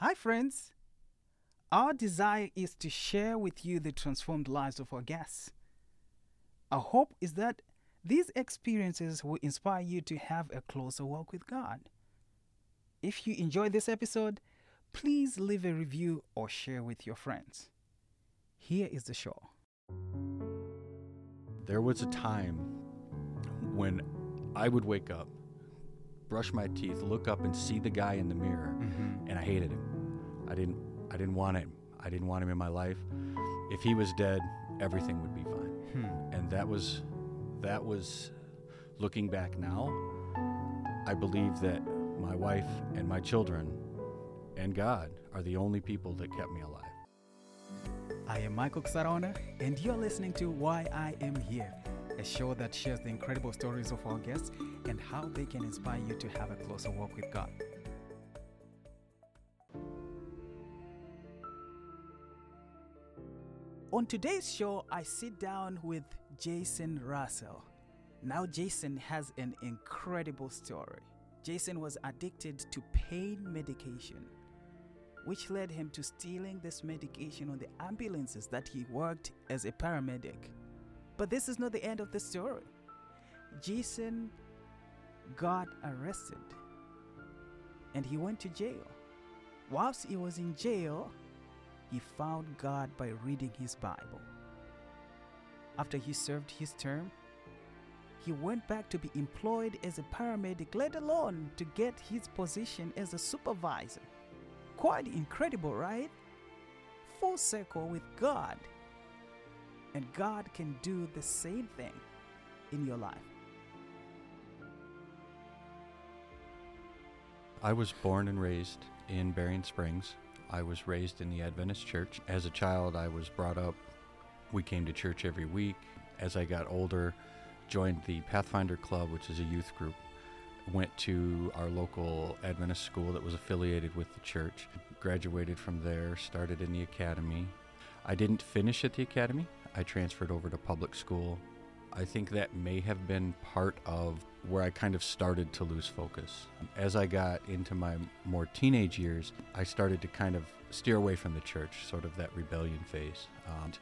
[0.00, 0.74] Hi, friends.
[1.72, 5.52] Our desire is to share with you the transformed lives of our guests.
[6.70, 7.62] Our hope is that
[8.04, 11.80] these experiences will inspire you to have a closer walk with God.
[13.02, 14.42] If you enjoyed this episode,
[14.92, 17.70] please leave a review or share with your friends.
[18.58, 19.48] Here is the show.
[21.64, 22.58] There was a time
[23.74, 24.02] when
[24.54, 25.28] I would wake up,
[26.28, 29.28] brush my teeth, look up and see the guy in the mirror, mm-hmm.
[29.28, 29.85] and I hated him.
[30.48, 30.76] I didn't
[31.10, 31.72] I didn't want him.
[32.00, 32.98] I didn't want him in my life.
[33.70, 34.40] If he was dead,
[34.80, 35.72] everything would be fine.
[35.92, 36.34] Hmm.
[36.34, 37.02] And that was
[37.62, 38.30] that was
[38.98, 39.92] looking back now,
[41.06, 41.82] I believe that
[42.20, 43.70] my wife and my children
[44.56, 46.82] and God are the only people that kept me alive.
[48.26, 51.72] I am Michael Sarona, and you're listening to Why I Am Here,
[52.18, 54.50] a show that shares the incredible stories of our guests
[54.88, 57.50] and how they can inspire you to have a closer walk with God.
[63.96, 66.04] On today's show, I sit down with
[66.38, 67.64] Jason Russell.
[68.22, 71.00] Now, Jason has an incredible story.
[71.42, 74.22] Jason was addicted to pain medication
[75.24, 79.72] which led him to stealing this medication on the ambulances that he worked as a
[79.72, 80.50] paramedic.
[81.16, 82.64] But this is not the end of the story.
[83.62, 84.30] Jason
[85.36, 86.36] got arrested
[87.94, 88.86] and he went to jail.
[89.70, 91.10] Whilst he was in jail,
[91.90, 94.20] he found God by reading his Bible.
[95.78, 97.10] After he served his term,
[98.24, 102.92] he went back to be employed as a paramedic, let alone to get his position
[102.96, 104.00] as a supervisor.
[104.76, 106.10] Quite incredible, right?
[107.20, 108.56] Full circle with God.
[109.94, 111.92] And God can do the same thing
[112.72, 113.14] in your life.
[117.62, 120.14] I was born and raised in Berrien Springs.
[120.50, 122.20] I was raised in the Adventist church.
[122.28, 123.74] As a child, I was brought up.
[124.52, 125.76] We came to church every week.
[126.20, 127.14] As I got older,
[127.68, 129.94] joined the Pathfinder Club, which is a youth group.
[130.72, 134.68] Went to our local Adventist school that was affiliated with the church.
[135.00, 137.46] Graduated from there, started in the academy.
[138.04, 139.46] I didn't finish at the academy.
[139.74, 141.38] I transferred over to public school.
[141.98, 145.86] I think that may have been part of where I kind of started to lose
[145.86, 146.46] focus.
[146.76, 151.16] As I got into my more teenage years, I started to kind of steer away
[151.16, 153.28] from the church, sort of that rebellion phase.
[153.48, 153.72] Um,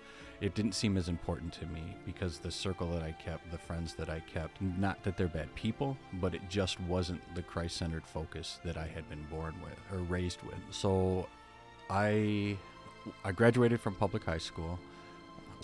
[0.41, 3.95] it didn't seem as important to me because the circle that I kept, the friends
[3.95, 8.07] that I kept, not that they're bad people, but it just wasn't the Christ centered
[8.07, 10.59] focus that I had been born with or raised with.
[10.71, 11.27] So
[11.91, 12.57] I,
[13.25, 14.79] I graduated from public high school.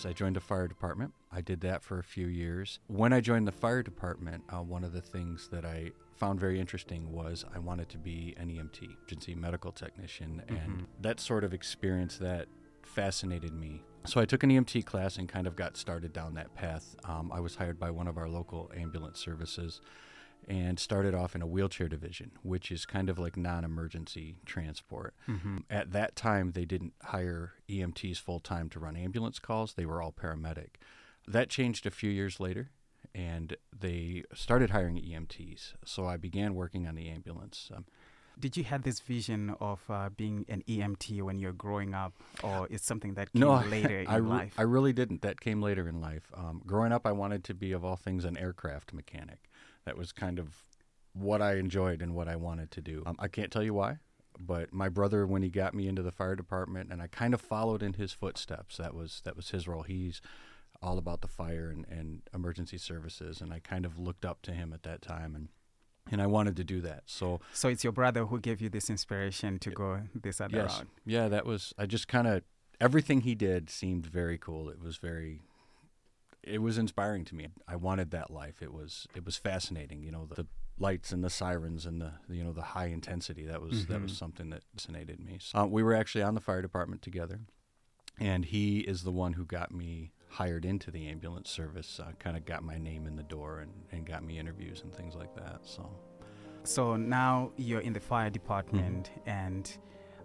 [0.01, 1.13] So I joined a fire department.
[1.31, 2.79] I did that for a few years.
[2.87, 6.59] When I joined the fire department, uh, one of the things that I found very
[6.59, 11.53] interesting was I wanted to be an EMT, emergency medical technician, and that sort of
[11.53, 12.47] experience that
[12.81, 13.83] fascinated me.
[14.07, 16.95] So I took an EMT class and kind of got started down that path.
[17.03, 19.81] Um, I was hired by one of our local ambulance services
[20.47, 25.13] and started off in a wheelchair division, which is kind of like non emergency transport.
[25.69, 30.01] At that time, they didn't hire EMTs full time to run ambulance calls, they were
[30.01, 30.75] all paramedic.
[31.27, 32.71] That changed a few years later,
[33.13, 35.73] and they started hiring EMTs.
[35.85, 37.69] So I began working on the ambulance.
[37.75, 37.85] Um,
[38.41, 42.65] Did you have this vision of uh, being an EMT when you're growing up, or
[42.67, 44.53] is something that came no, later in I, re- life?
[44.57, 45.21] I really didn't.
[45.21, 46.31] That came later in life.
[46.33, 49.47] Um, growing up, I wanted to be, of all things, an aircraft mechanic.
[49.85, 50.63] That was kind of
[51.13, 53.03] what I enjoyed and what I wanted to do.
[53.05, 53.99] Um, I can't tell you why,
[54.39, 57.41] but my brother, when he got me into the fire department, and I kind of
[57.41, 58.77] followed in his footsteps.
[58.77, 59.83] That was that was his role.
[59.83, 60.19] He's
[60.81, 64.51] all about the fire and, and emergency services, and I kind of looked up to
[64.51, 65.49] him at that time, and
[66.11, 67.03] and I wanted to do that.
[67.07, 70.77] So so it's your brother who gave you this inspiration to go this other yes,
[70.79, 70.87] route.
[71.05, 71.73] yeah, that was.
[71.77, 72.43] I just kind of
[72.79, 74.69] everything he did seemed very cool.
[74.69, 75.41] It was very.
[76.43, 77.47] It was inspiring to me.
[77.67, 78.61] I wanted that life.
[78.61, 80.03] It was it was fascinating.
[80.03, 80.47] You know the,
[80.79, 83.45] lights and the sirens and the you know the high intensity.
[83.45, 84.17] That was that was Mhm.
[84.17, 85.37] something that fascinated me.
[85.39, 87.41] So, uh, we were actually on the fire department together,
[88.19, 91.99] and he is the one who got me hired into the ambulance service.
[91.99, 94.93] Uh, kind of got my name in the door and, and got me interviews and
[94.95, 95.59] things like that.
[95.63, 95.89] So
[96.63, 99.29] So now you're in the fire department, Mm-hmm.
[99.29, 99.77] and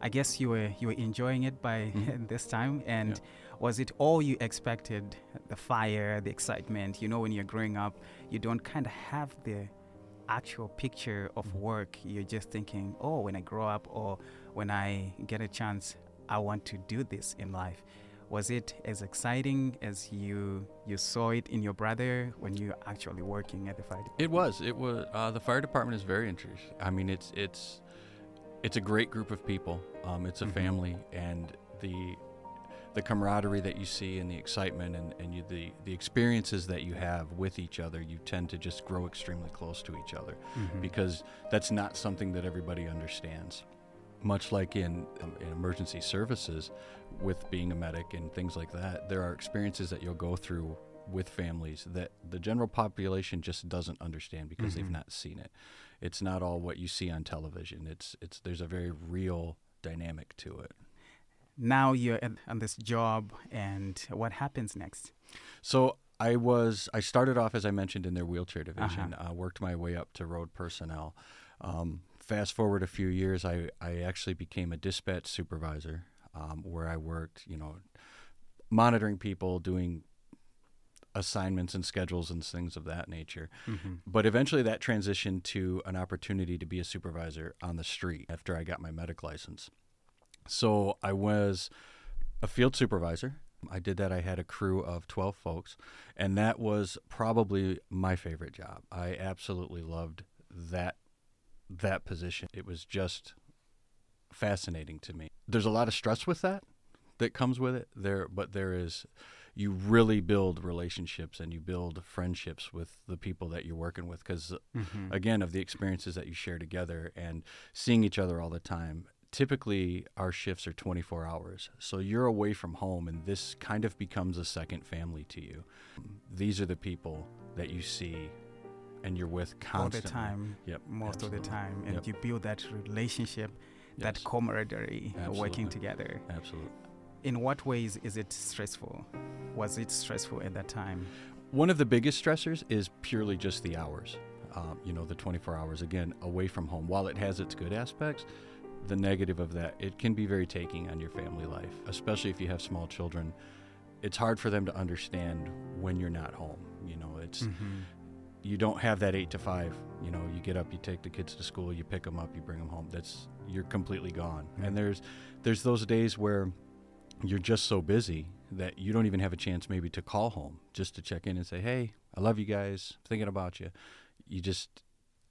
[0.06, 2.28] I guess you were you were enjoying it by Mhm.
[2.32, 2.82] this time.
[2.86, 3.20] And
[3.58, 5.04] was it all you expected?
[5.48, 7.00] The fire, the excitement.
[7.02, 7.94] You know, when you're growing up,
[8.30, 9.66] you don't kind of have the
[10.28, 11.60] actual picture of Mhm.
[11.60, 11.92] work.
[12.04, 14.18] You're just thinking, oh, when I grow up, or
[14.58, 15.96] when I get a chance,
[16.28, 17.80] I want to do this in life.
[18.28, 23.22] Was it as exciting as you you saw it in your brother when you're actually
[23.22, 24.20] working at the fire department?
[24.20, 24.60] It was.
[24.60, 25.06] It was.
[25.12, 26.74] Uh, the fire department is very interesting.
[26.80, 27.80] I mean, it's it's
[28.64, 29.80] it's a great group of people.
[30.04, 30.52] Um, it's a Mhm.
[30.54, 32.16] family, and the
[32.94, 36.82] the camaraderie that you see and the excitement and, and you, the the experiences that
[36.82, 40.34] you have with each other, you tend to just grow extremely close to each other
[40.56, 40.80] Mhm.
[40.80, 43.64] because that's not something that everybody understands.
[44.26, 46.70] Much like in, um, in emergency services,
[47.20, 50.76] with being a medic and things like that, there are experiences that you'll go through
[51.08, 54.76] with families that the general population just doesn't understand because Mhm.
[54.76, 55.50] they've not seen it.
[56.00, 57.86] It's not all what you see on television.
[57.86, 60.72] It's it's there's a very real dynamic to it.
[61.58, 65.12] now you're at, on this job, and what happens next?
[65.62, 69.14] So I was I started off as I mentioned in their wheelchair division.
[69.14, 71.14] uh worked my way up to road personnel.
[71.60, 76.88] Um, fast forward a few years, I I actually became a dispatch supervisor, um, where
[76.88, 77.76] I worked, you know,
[78.70, 80.02] monitoring people, doing
[81.14, 83.48] assignments and schedules and things of that nature.
[83.66, 83.94] Mm-hmm.
[84.06, 88.56] But eventually, that transitioned to an opportunity to be a supervisor on the street after
[88.56, 89.70] I got my medic license.
[90.46, 91.70] So I was
[92.42, 93.36] a field supervisor.
[93.70, 94.12] I did that.
[94.12, 95.76] I had a crew of 12 folks,
[96.16, 98.82] and that was probably my favorite job.
[98.92, 100.22] I absolutely loved
[100.54, 100.96] that
[101.70, 102.48] that position.
[102.54, 103.34] It was just
[104.32, 105.28] fascinating to me.
[105.48, 106.62] There's a lot of stress with that
[107.18, 109.06] that comes with it there, but there is
[109.54, 114.20] you really build relationships and you build friendships with the people that you're working with
[114.22, 115.10] because Mm-hmm.
[115.10, 117.42] again of the experiences that you share together and
[117.72, 122.52] seeing each other all the time typically our shifts are 24 hours so you're away
[122.52, 125.64] from home and this kind of becomes a second family to you
[126.30, 127.26] these are the people
[127.56, 128.28] that you see
[129.06, 132.06] and you're with all constantly the time, Yep, most of the time, and Yep.
[132.08, 133.50] you build that relationship,
[133.98, 136.20] that camaraderie, uh, working together.
[136.28, 136.70] absolutely
[137.22, 139.04] In what ways is it stressful?
[139.54, 141.06] Was it stressful at that time?
[141.50, 144.16] One of the biggest stressors is purely just the hours.
[144.54, 146.86] Um, you know, the 24 hours again away from home.
[146.88, 148.24] While it has its good aspects,
[148.86, 152.40] the negative of that it can be very taking on your family life, especially if
[152.40, 153.32] you have small children.
[154.02, 155.48] It's hard for them to understand
[155.80, 156.58] when you're not home.
[156.86, 157.80] You know, it's Mm-hmm.
[158.46, 159.74] You don't have that eight to five.
[160.04, 162.30] You know, you get up, you take the kids to school, you pick them up,
[162.34, 162.88] you bring them home.
[162.90, 164.46] That's you're completely gone.
[164.58, 164.66] Mhm.
[164.66, 165.02] And there's
[165.42, 166.52] there's those days where
[167.24, 170.60] you're just so busy that you don't even have a chance maybe to call home
[170.72, 173.70] just to check in and say, "Hey, I love you guys, thinking about you."
[174.28, 174.82] You just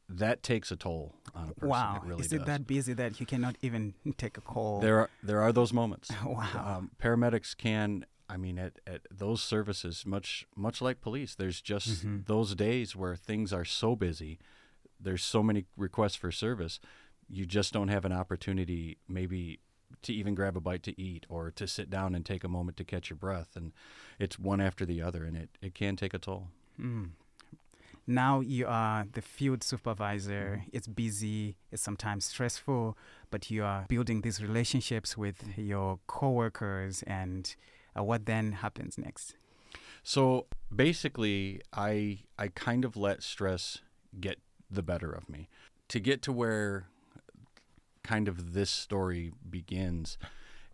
[0.09, 1.69] that takes a toll on a person.
[1.69, 2.41] Wow, it really is does.
[2.41, 4.79] it that busy that you cannot even take a call?
[4.81, 6.11] There are there are those moments.
[6.25, 6.77] wow.
[6.77, 12.05] Um, paramedics can, I mean, at, at those services, much much like police, there's just
[12.05, 12.25] Mhm.
[12.25, 14.39] those days where things are so busy.
[14.99, 16.79] There's so many requests for service,
[17.27, 19.59] you just don't have an opportunity, maybe
[20.01, 22.77] to even grab a bite to eat or to sit down and take a moment
[22.77, 23.55] to catch your breath.
[23.55, 23.71] And
[24.19, 26.49] it's one after the other, and it, it can take a toll.
[26.79, 27.11] Mm.
[28.07, 30.63] Now you are the field supervisor.
[30.71, 32.95] It's busy, it's sometimes stressful,
[33.31, 37.01] but you are building these relationships with your coworkers.
[37.03, 37.55] And
[37.97, 39.35] uh, what then happens next?
[40.03, 43.79] So basically, I I kind of let stress
[44.19, 44.39] get
[44.69, 45.47] the better of me.
[45.89, 46.87] To get to where
[48.03, 50.17] kind of this story begins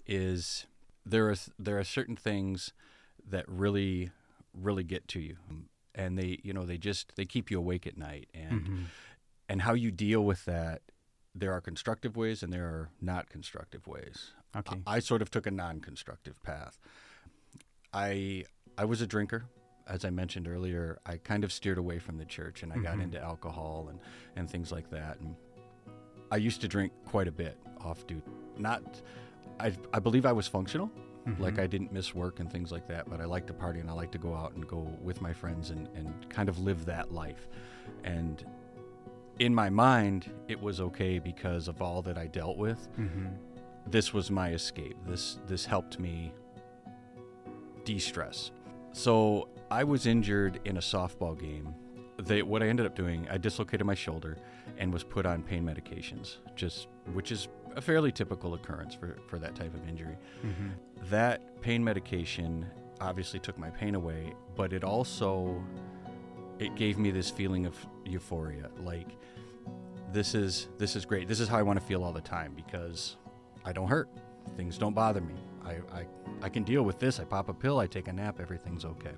[0.06, 0.66] is
[1.06, 2.74] there are there are certain things
[3.30, 4.12] that really
[4.54, 5.38] really get to you
[5.96, 8.86] and they you know they just they keep you awake at night and Mhm.
[9.48, 10.82] and how you deal with that
[11.34, 14.82] there are constructive ways and there are not constructive ways Okay.
[14.86, 16.78] I sort of took a non-constructive path.
[17.94, 18.46] I
[18.78, 19.44] I was a drinker,
[19.88, 21.00] as I mentioned earlier.
[21.06, 23.04] I kind of steered away from the church, and I got Mhm.
[23.04, 24.00] into alcohol and
[24.36, 25.20] and things like that.
[25.20, 25.36] And
[26.32, 28.24] I used to drink quite a bit off duty.
[28.58, 29.02] Not,
[29.60, 30.90] I I believe I was functional,
[31.40, 31.64] like Mhm.
[31.64, 33.10] I didn't miss work and things like that.
[33.10, 35.34] But I like to party and I like to go out and go with my
[35.34, 37.48] friends and and kind of live that life.
[38.04, 38.44] And
[39.40, 43.34] in my mind, it was okay because of all that I dealt with Mhm.
[43.88, 44.96] this was my escape.
[45.06, 46.32] This this helped me
[47.86, 48.52] de-stress.
[48.94, 51.74] So I was injured in a softball game.
[52.18, 54.38] They, what I ended up doing, I dislocated my shoulder
[54.78, 59.40] and was put on pain medications, just which is a fairly typical occurrence for, for
[59.40, 60.18] that type of injury.
[60.46, 60.72] Mhm.
[61.10, 62.66] That pain medication
[63.00, 65.64] obviously took my pain away, but it also
[66.60, 69.08] it gave me this feeling of euphoria, like
[70.12, 71.28] this is this is great.
[71.28, 73.16] This is how I want to feel all the time because
[73.66, 74.10] I don't hurt.
[74.58, 75.36] Things don't bother me.
[75.66, 76.06] I, I,
[76.42, 77.20] I can deal with this.
[77.20, 79.14] I pop a pill, I take a nap, everything's okay.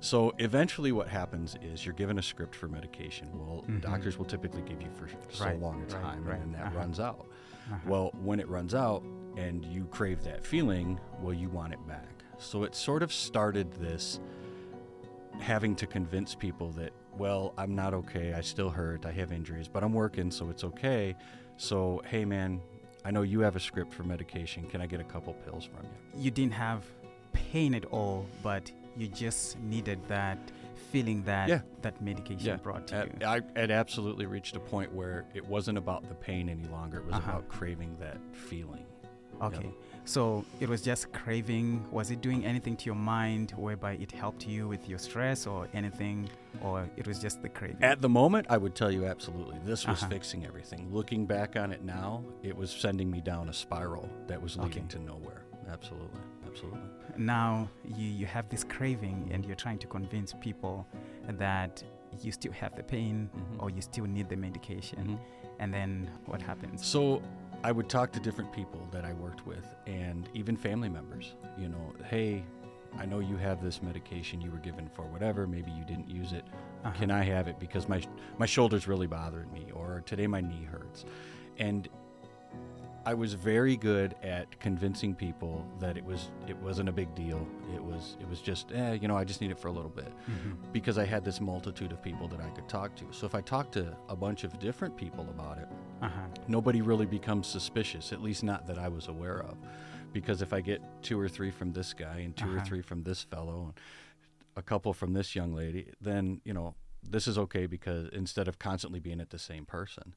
[0.00, 3.28] So eventually, what happens is you're given a script for medication.
[3.36, 3.80] Well, Mhm.
[3.80, 6.60] doctors will typically give you for so Right, long a right, time, right, and then
[6.60, 6.78] that uh-huh.
[6.78, 7.26] runs out.
[7.66, 7.76] Uh-huh.
[7.86, 9.02] Well, when it runs out
[9.36, 12.22] and you crave that feeling, well, you want it back.
[12.38, 14.20] So it sort of started this
[15.40, 18.32] having to convince people that, well, I'm not okay.
[18.34, 19.04] I still hurt.
[19.04, 21.16] I have injuries, but I'm working, so it's okay.
[21.56, 22.60] So, hey man,
[23.04, 24.64] I know you have a script for medication.
[24.66, 26.24] Can I get a couple pills from you?
[26.24, 26.84] You didn't have
[27.32, 30.38] pain at all, but you just needed that
[30.90, 31.60] feeling that Yeah.
[31.82, 33.26] that medication Yeah, brought to At- you.
[33.26, 36.98] I had absolutely reached a point where it wasn't about the pain any longer.
[36.98, 37.30] It was Uh-huh.
[37.32, 38.84] about craving that feeling.
[39.40, 39.70] Okay.
[40.08, 41.84] So it was just craving.
[41.90, 45.68] Was it doing anything to your mind whereby it helped you with your stress or
[45.74, 46.30] anything?
[46.62, 47.82] Or it was just the craving?
[47.84, 49.58] At the moment, I would tell you absolutely.
[49.66, 50.08] This was Uh-huh.
[50.10, 50.88] fixing everything.
[50.90, 54.84] Looking back on it now, it was sending me down a spiral that was leading
[54.84, 54.98] Okay.
[54.98, 55.42] to nowhere.
[55.70, 56.20] Absolutely.
[56.46, 56.80] Absolutely.
[57.18, 60.86] now you, you have this craving and you're trying to convince people
[61.44, 61.82] that
[62.22, 63.62] you still have the pain Mhm.
[63.62, 65.04] or you still need the medication.
[65.06, 65.18] Mhm.
[65.58, 66.86] And then what happens?
[66.86, 67.20] So
[67.64, 71.34] I would talk to different people that I worked with and even family members.
[71.58, 72.44] You know, hey,
[72.96, 75.46] I know you have this medication you were given for whatever.
[75.46, 76.44] Maybe you didn't use it.
[76.84, 76.94] Uh-huh.
[76.96, 78.02] Can I have it because my
[78.38, 81.04] my shoulders really bothering me, or today my knee hurts,
[81.58, 81.88] and
[83.06, 87.46] I was very good at convincing people that it was it wasn't a big deal.
[87.74, 89.90] It was it was just eh, you know I just need it for a little
[89.90, 90.56] bit Mhm.
[90.72, 93.04] because I had this multitude of people that I could talk to.
[93.12, 95.68] So if I talked to a bunch of different people about it,
[96.02, 96.20] Uh-huh.
[96.48, 99.56] nobody really becomes suspicious, at least not that I was aware of.
[100.12, 102.64] Because if I get two or three from this guy and 2 or Uh-huh.
[102.66, 103.80] three from this fellow and
[104.56, 108.58] a couple from this young lady, then, you know, this is okay because instead of
[108.58, 110.14] constantly being at the same person.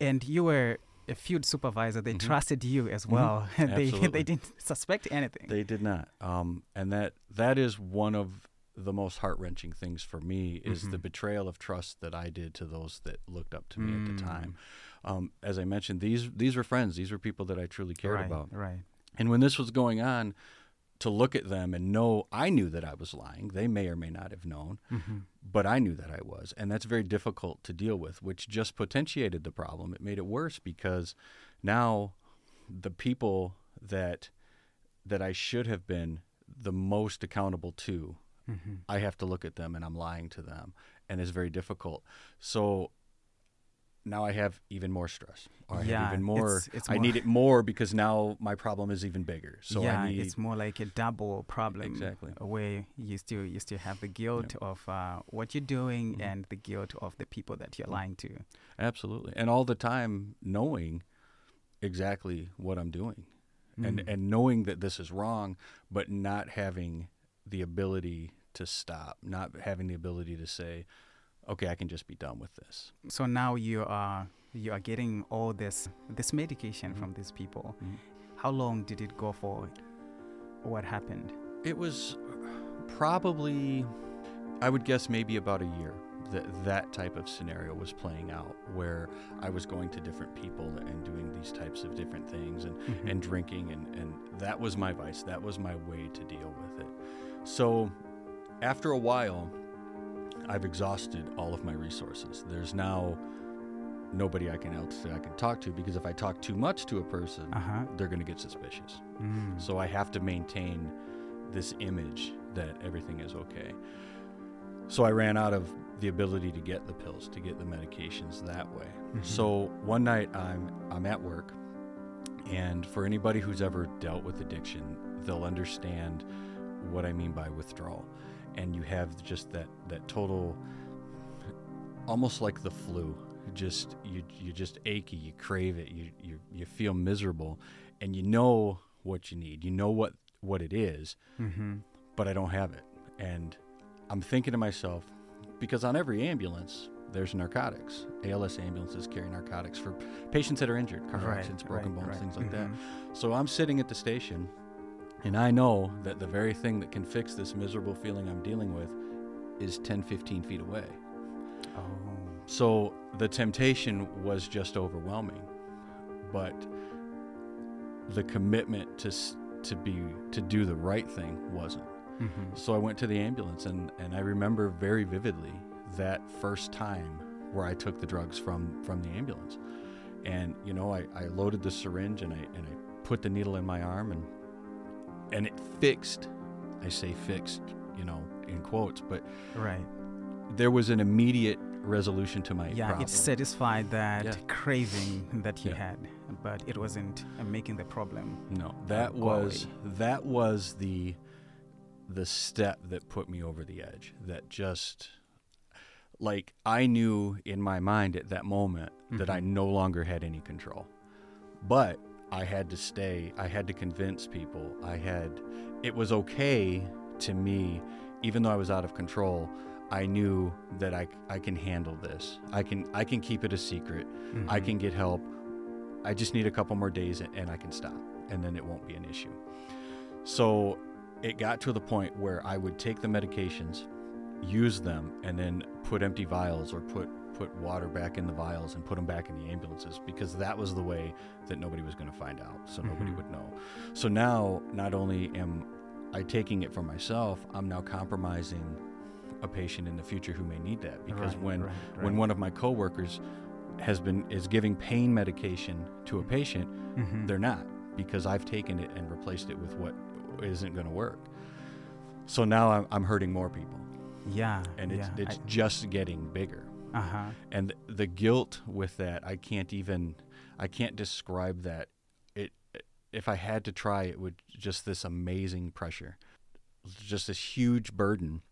[0.00, 0.78] And you were
[1.08, 2.00] a field supervisor.
[2.00, 2.20] They Mhm.
[2.26, 3.10] trusted you as Mhm.
[3.10, 3.48] well.
[3.58, 4.08] they, Absolutely.
[4.08, 5.48] they didn't suspect anything.
[5.48, 6.08] They did not.
[6.20, 10.90] Um, and that that is one of the most heart wrenching things for me is
[10.90, 11.02] the Mhm.
[11.02, 14.12] betrayal of trust that I did to those that looked up to me at the
[14.12, 14.18] Mm.
[14.22, 14.54] time.
[15.04, 16.96] Um, as I mentioned, these these were friends.
[16.96, 18.50] These were people that I truly cared right, about.
[18.52, 18.80] Right.
[19.18, 20.34] And when this was going on,
[21.02, 23.48] to look at them and know I knew that I was lying.
[23.48, 26.54] They may or may not have known, hmm but I knew that I was.
[26.56, 29.92] And that's very difficult to deal with, which just potentiated the problem.
[29.92, 31.14] It made it worse because
[31.62, 32.14] now
[32.68, 33.54] the people
[33.94, 34.30] that
[35.04, 38.16] that I should have been the most accountable to,
[38.46, 40.74] hmm I have to look at them and I'm lying to them.
[41.08, 42.04] And it's very difficult.
[42.38, 42.92] So
[44.04, 45.48] now I have even more stress.
[45.68, 48.54] Or I Yeah, have even more it's- it's I need it more because now my
[48.54, 49.58] problem is even bigger.
[49.62, 51.86] So yeah, I need it's more like a double problem.
[51.86, 52.32] Exactly.
[52.40, 56.22] Where you still you still have the guilt of uh, what you're doing Mhm.
[56.22, 58.28] and the guilt of the people that you're lying to.
[58.78, 59.32] Absolutely.
[59.36, 61.02] And all the time knowing
[61.80, 63.26] exactly what I'm doing
[63.82, 64.08] and Mm.
[64.12, 65.56] and knowing that this is wrong
[65.90, 67.08] but not having
[67.46, 70.84] the ability to stop, not having the ability to say,
[71.48, 72.92] okay, I can just be done with this.
[73.08, 76.98] so now you are you are getting all this this medication Mhm.
[76.98, 77.74] from these people.
[77.82, 77.96] Mhm.
[78.36, 79.68] How long did it go for?
[80.62, 81.32] What happened?
[81.64, 82.16] It was
[82.88, 83.84] probably
[84.60, 85.92] I would guess maybe about a year
[86.30, 89.08] that that type of scenario was playing out where
[89.40, 93.10] I was going to different people and doing these types of different things and Mhm.
[93.10, 96.80] and drinking and, and that was my vice that was my way to deal with
[96.80, 96.86] it
[97.44, 97.90] so
[98.62, 99.50] after a while
[100.48, 103.16] i've exhausted all of my resources there's now
[104.12, 106.84] nobody i can else that i can talk to because if i talk too much
[106.86, 107.84] to a person uh-huh.
[107.96, 109.60] they're going to get suspicious Mm.
[109.60, 110.90] so i have to maintain
[111.52, 113.72] this image that everything is okay
[114.88, 115.70] so i ran out of
[116.00, 119.24] the ability to get the pills to get the medications that way Mhm.
[119.24, 121.52] so one night I'm I'm at work,
[122.50, 126.24] and for anybody who's ever dealt with addiction, they'll understand
[126.90, 128.04] what I mean by withdrawal.
[128.56, 130.56] And you have just that that total,
[132.06, 133.16] almost like the flu.
[133.54, 137.58] Just you you just achy, you crave it, you you you feel miserable,
[138.00, 139.64] and you know what you need.
[139.64, 141.80] You know what what it is, Mhm.
[142.16, 142.84] but I don't have it.
[143.18, 143.56] And
[144.10, 145.04] I'm thinking to myself,
[145.60, 148.06] because on every ambulance, there's narcotics.
[148.24, 149.92] ALS ambulances carry narcotics for
[150.30, 152.18] patients that are injured, car Right, accidents, broken right, bones, right.
[152.18, 152.68] things like that.
[152.68, 152.76] Mhm.
[153.16, 154.48] So I'm sitting at the station,
[155.24, 158.74] and I know that the very thing that can fix this miserable feeling I'm dealing
[158.74, 158.90] with
[159.60, 160.84] is 10, 15 feet away.
[161.76, 161.82] Oh.
[162.46, 165.42] So the temptation was just overwhelming,
[166.32, 166.54] but
[168.10, 169.10] the commitment to
[169.62, 170.02] to be
[170.32, 171.84] to do the right thing wasn't.
[172.20, 172.58] Mhm.
[172.58, 175.52] So I went to the ambulance, and, and I remember very vividly
[175.96, 177.20] that first time
[177.52, 179.58] where I took the drugs from, from the ambulance.
[180.24, 182.70] And, you know, I, I loaded the syringe and I, and I
[183.04, 184.24] put the needle in my arm, and,
[185.32, 186.28] and it fixed.
[186.82, 187.62] I say fixed,
[187.96, 189.22] you know, in quotes, but
[189.54, 189.84] Right.
[190.56, 193.02] there was an immediate resolution to my Yeah, problem.
[193.06, 194.34] it satisfied that Yeah.
[194.46, 195.76] craving that you Yeah.
[195.78, 195.98] had,
[196.42, 198.36] but it wasn't uh, making the problem.
[198.50, 199.74] No, that go was away.
[199.96, 201.16] that was the
[202.08, 204.14] the step that put me over the edge.
[204.26, 205.08] That just
[206.18, 210.40] like I knew in my mind at that moment that I no longer had any
[210.40, 210.86] control.
[211.66, 211.98] But
[212.32, 214.74] I had to stay, I had to convince people.
[214.82, 215.38] I had
[215.82, 216.82] it was okay
[217.20, 217.80] to me
[218.22, 219.48] even though I was out of control.
[219.90, 222.38] I knew that I, I can handle this.
[222.50, 224.06] I can I can keep it a secret.
[224.06, 224.64] I mm-hmm.
[224.64, 225.20] can get help.
[226.04, 228.64] I just need a couple more days and, and I can stop and then it
[228.64, 229.32] won't be an issue.
[230.24, 230.78] So
[231.22, 233.84] it got to the point where I would take the medications,
[234.42, 238.74] use them, and then put empty vials or put put water back in the vials
[238.74, 241.14] and put them back in the ambulances because that was the way
[241.48, 243.16] that nobody was going to find out, so nobody Mhm.
[243.16, 243.44] would know.
[243.94, 245.64] So now, not only am
[246.12, 248.64] I taking it for myself, I'm now compromising
[249.42, 251.72] a patient in the future who may need that because Right, when right,
[252.02, 253.20] when one of my coworkers
[253.80, 257.26] has been is giving pain medication to a patient, Mhm.
[257.26, 259.94] they're not because I've taken it and replaced it with what
[260.42, 261.18] isn't going to work.
[262.26, 263.78] So now I'm, I'm hurting more people,
[264.28, 265.24] yeah, and it's yeah.
[265.24, 266.62] it's just getting bigger.
[266.94, 267.30] Uh huh.
[267.50, 270.14] And the guilt with that, I can't even
[270.58, 271.88] I can't describe that.
[272.34, 272.52] It
[273.12, 276.16] if I had to try, it would just this amazing pressure,
[277.06, 278.42] just this huge burden,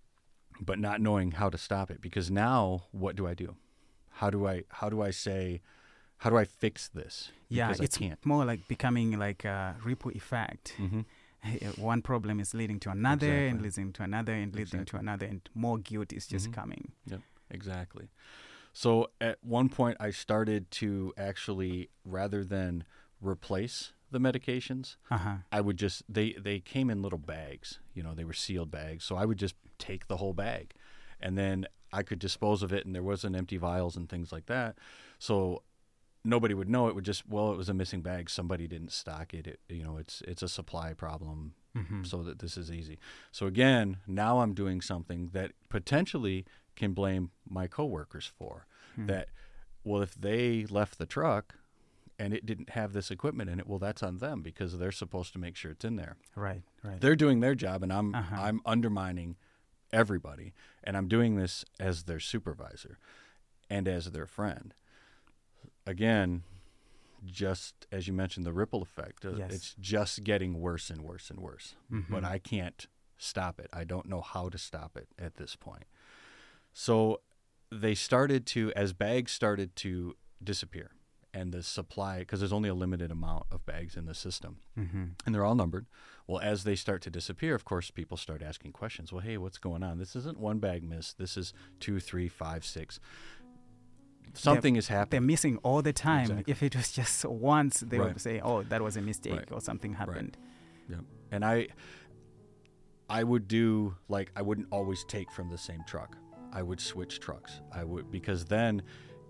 [0.60, 2.00] but not knowing how to stop it.
[2.00, 3.56] Because now, what do I do?
[4.20, 5.60] How do I how do I say?
[6.18, 7.30] How do I fix this?
[7.48, 8.26] Yeah, Because it's I can't.
[8.26, 10.74] more like becoming like a ripple effect.
[10.76, 11.00] hmm
[11.76, 13.68] One problem is leading to another, and Exactly.
[13.70, 16.54] leading to another, and leading to another, and more guilt is just Mhm.
[16.54, 16.92] coming.
[17.50, 18.10] Exactly.
[18.72, 22.84] So at one point, I started to actually, rather than
[23.20, 25.36] replace the medications, Uh huh.
[25.52, 27.78] I would just they they came in little bags.
[27.94, 29.04] You know, they were sealed bags.
[29.04, 30.74] So I would just take the whole bag,
[31.20, 34.46] and then I could dispose of it, and there wasn't empty vials and things like
[34.46, 34.78] that.
[35.18, 35.62] So
[36.24, 36.86] nobody would know.
[36.88, 38.30] It would just well, it was a missing bag.
[38.30, 39.46] Somebody didn't stock it.
[39.46, 42.02] it you know, it's it's a supply problem Mm-hmm.
[42.02, 42.98] so that this is easy.
[43.30, 46.44] So again, now I'm doing something that potentially
[46.80, 48.66] can blame my coworkers for.
[48.96, 49.06] Hmm.
[49.06, 49.28] That
[49.84, 51.54] well, if they left the truck
[52.18, 55.32] and it didn't have this equipment in it, well, that's on them because they're supposed
[55.34, 56.16] to make sure it's in there.
[56.34, 57.00] right, right.
[57.00, 58.36] They're doing their job, and I'm Uh-huh.
[58.46, 59.36] I'm undermining
[59.92, 60.52] everybody,
[60.84, 62.98] and I'm doing this as their supervisor
[63.70, 64.74] and as their friend.
[65.86, 66.42] Again,
[67.24, 69.24] just as you mentioned, the ripple effect.
[69.24, 69.52] Yes.
[69.52, 71.74] It's just getting worse and worse and worse.
[71.90, 72.24] But Mhm.
[72.24, 72.86] I can't
[73.18, 73.68] stop it.
[73.72, 75.84] I don't know how to stop it at this point.
[76.72, 77.20] So
[77.70, 80.90] they started to, as bags started to disappear,
[81.32, 85.04] and the supply, because there's only a limited amount of bags in the system Mm-hmm.
[85.24, 85.86] and they're all numbered.
[86.26, 89.12] Well, as they start to disappear, of course, people start asking questions.
[89.12, 89.98] Well, hey, what's going on?
[89.98, 91.18] This isn't one bag missed.
[91.18, 92.98] This is two, three, five, six.
[94.34, 95.10] Something is happening.
[95.10, 96.22] They're missing all the time.
[96.22, 96.50] Exactly.
[96.52, 98.08] If it was just once, they Right.
[98.12, 99.52] would say, "Oh, that was a mistake," Right.
[99.52, 100.36] or something happened.
[101.32, 101.68] And I,
[103.08, 106.16] I would do like I wouldn't always take from the same truck.
[106.52, 107.60] I would switch trucks.
[107.72, 108.82] I would because then,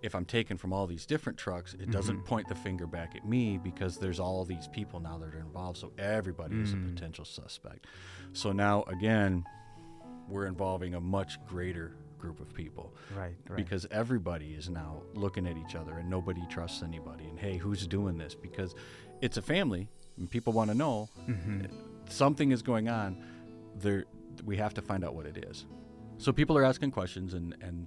[0.03, 2.25] if I'm taken from all these different trucks, it doesn't Mhm.
[2.25, 5.77] point the finger back at me because there's all these people now that are involved.
[5.79, 6.95] So everybody is a Mm.
[6.95, 7.87] potential suspect.
[8.33, 9.45] So now again,
[10.29, 13.57] we're involving a much greater group of people Right, right.
[13.57, 17.27] because everybody is now looking at each other and nobody trusts anybody.
[17.27, 18.35] And hey, who's doing this?
[18.35, 18.75] Because
[19.21, 21.71] it's a family and people want to know Mhm.
[22.09, 23.23] something is going on.
[23.77, 24.05] There,
[24.45, 25.67] we have to find out what it is.
[26.21, 27.87] So people are asking questions, and and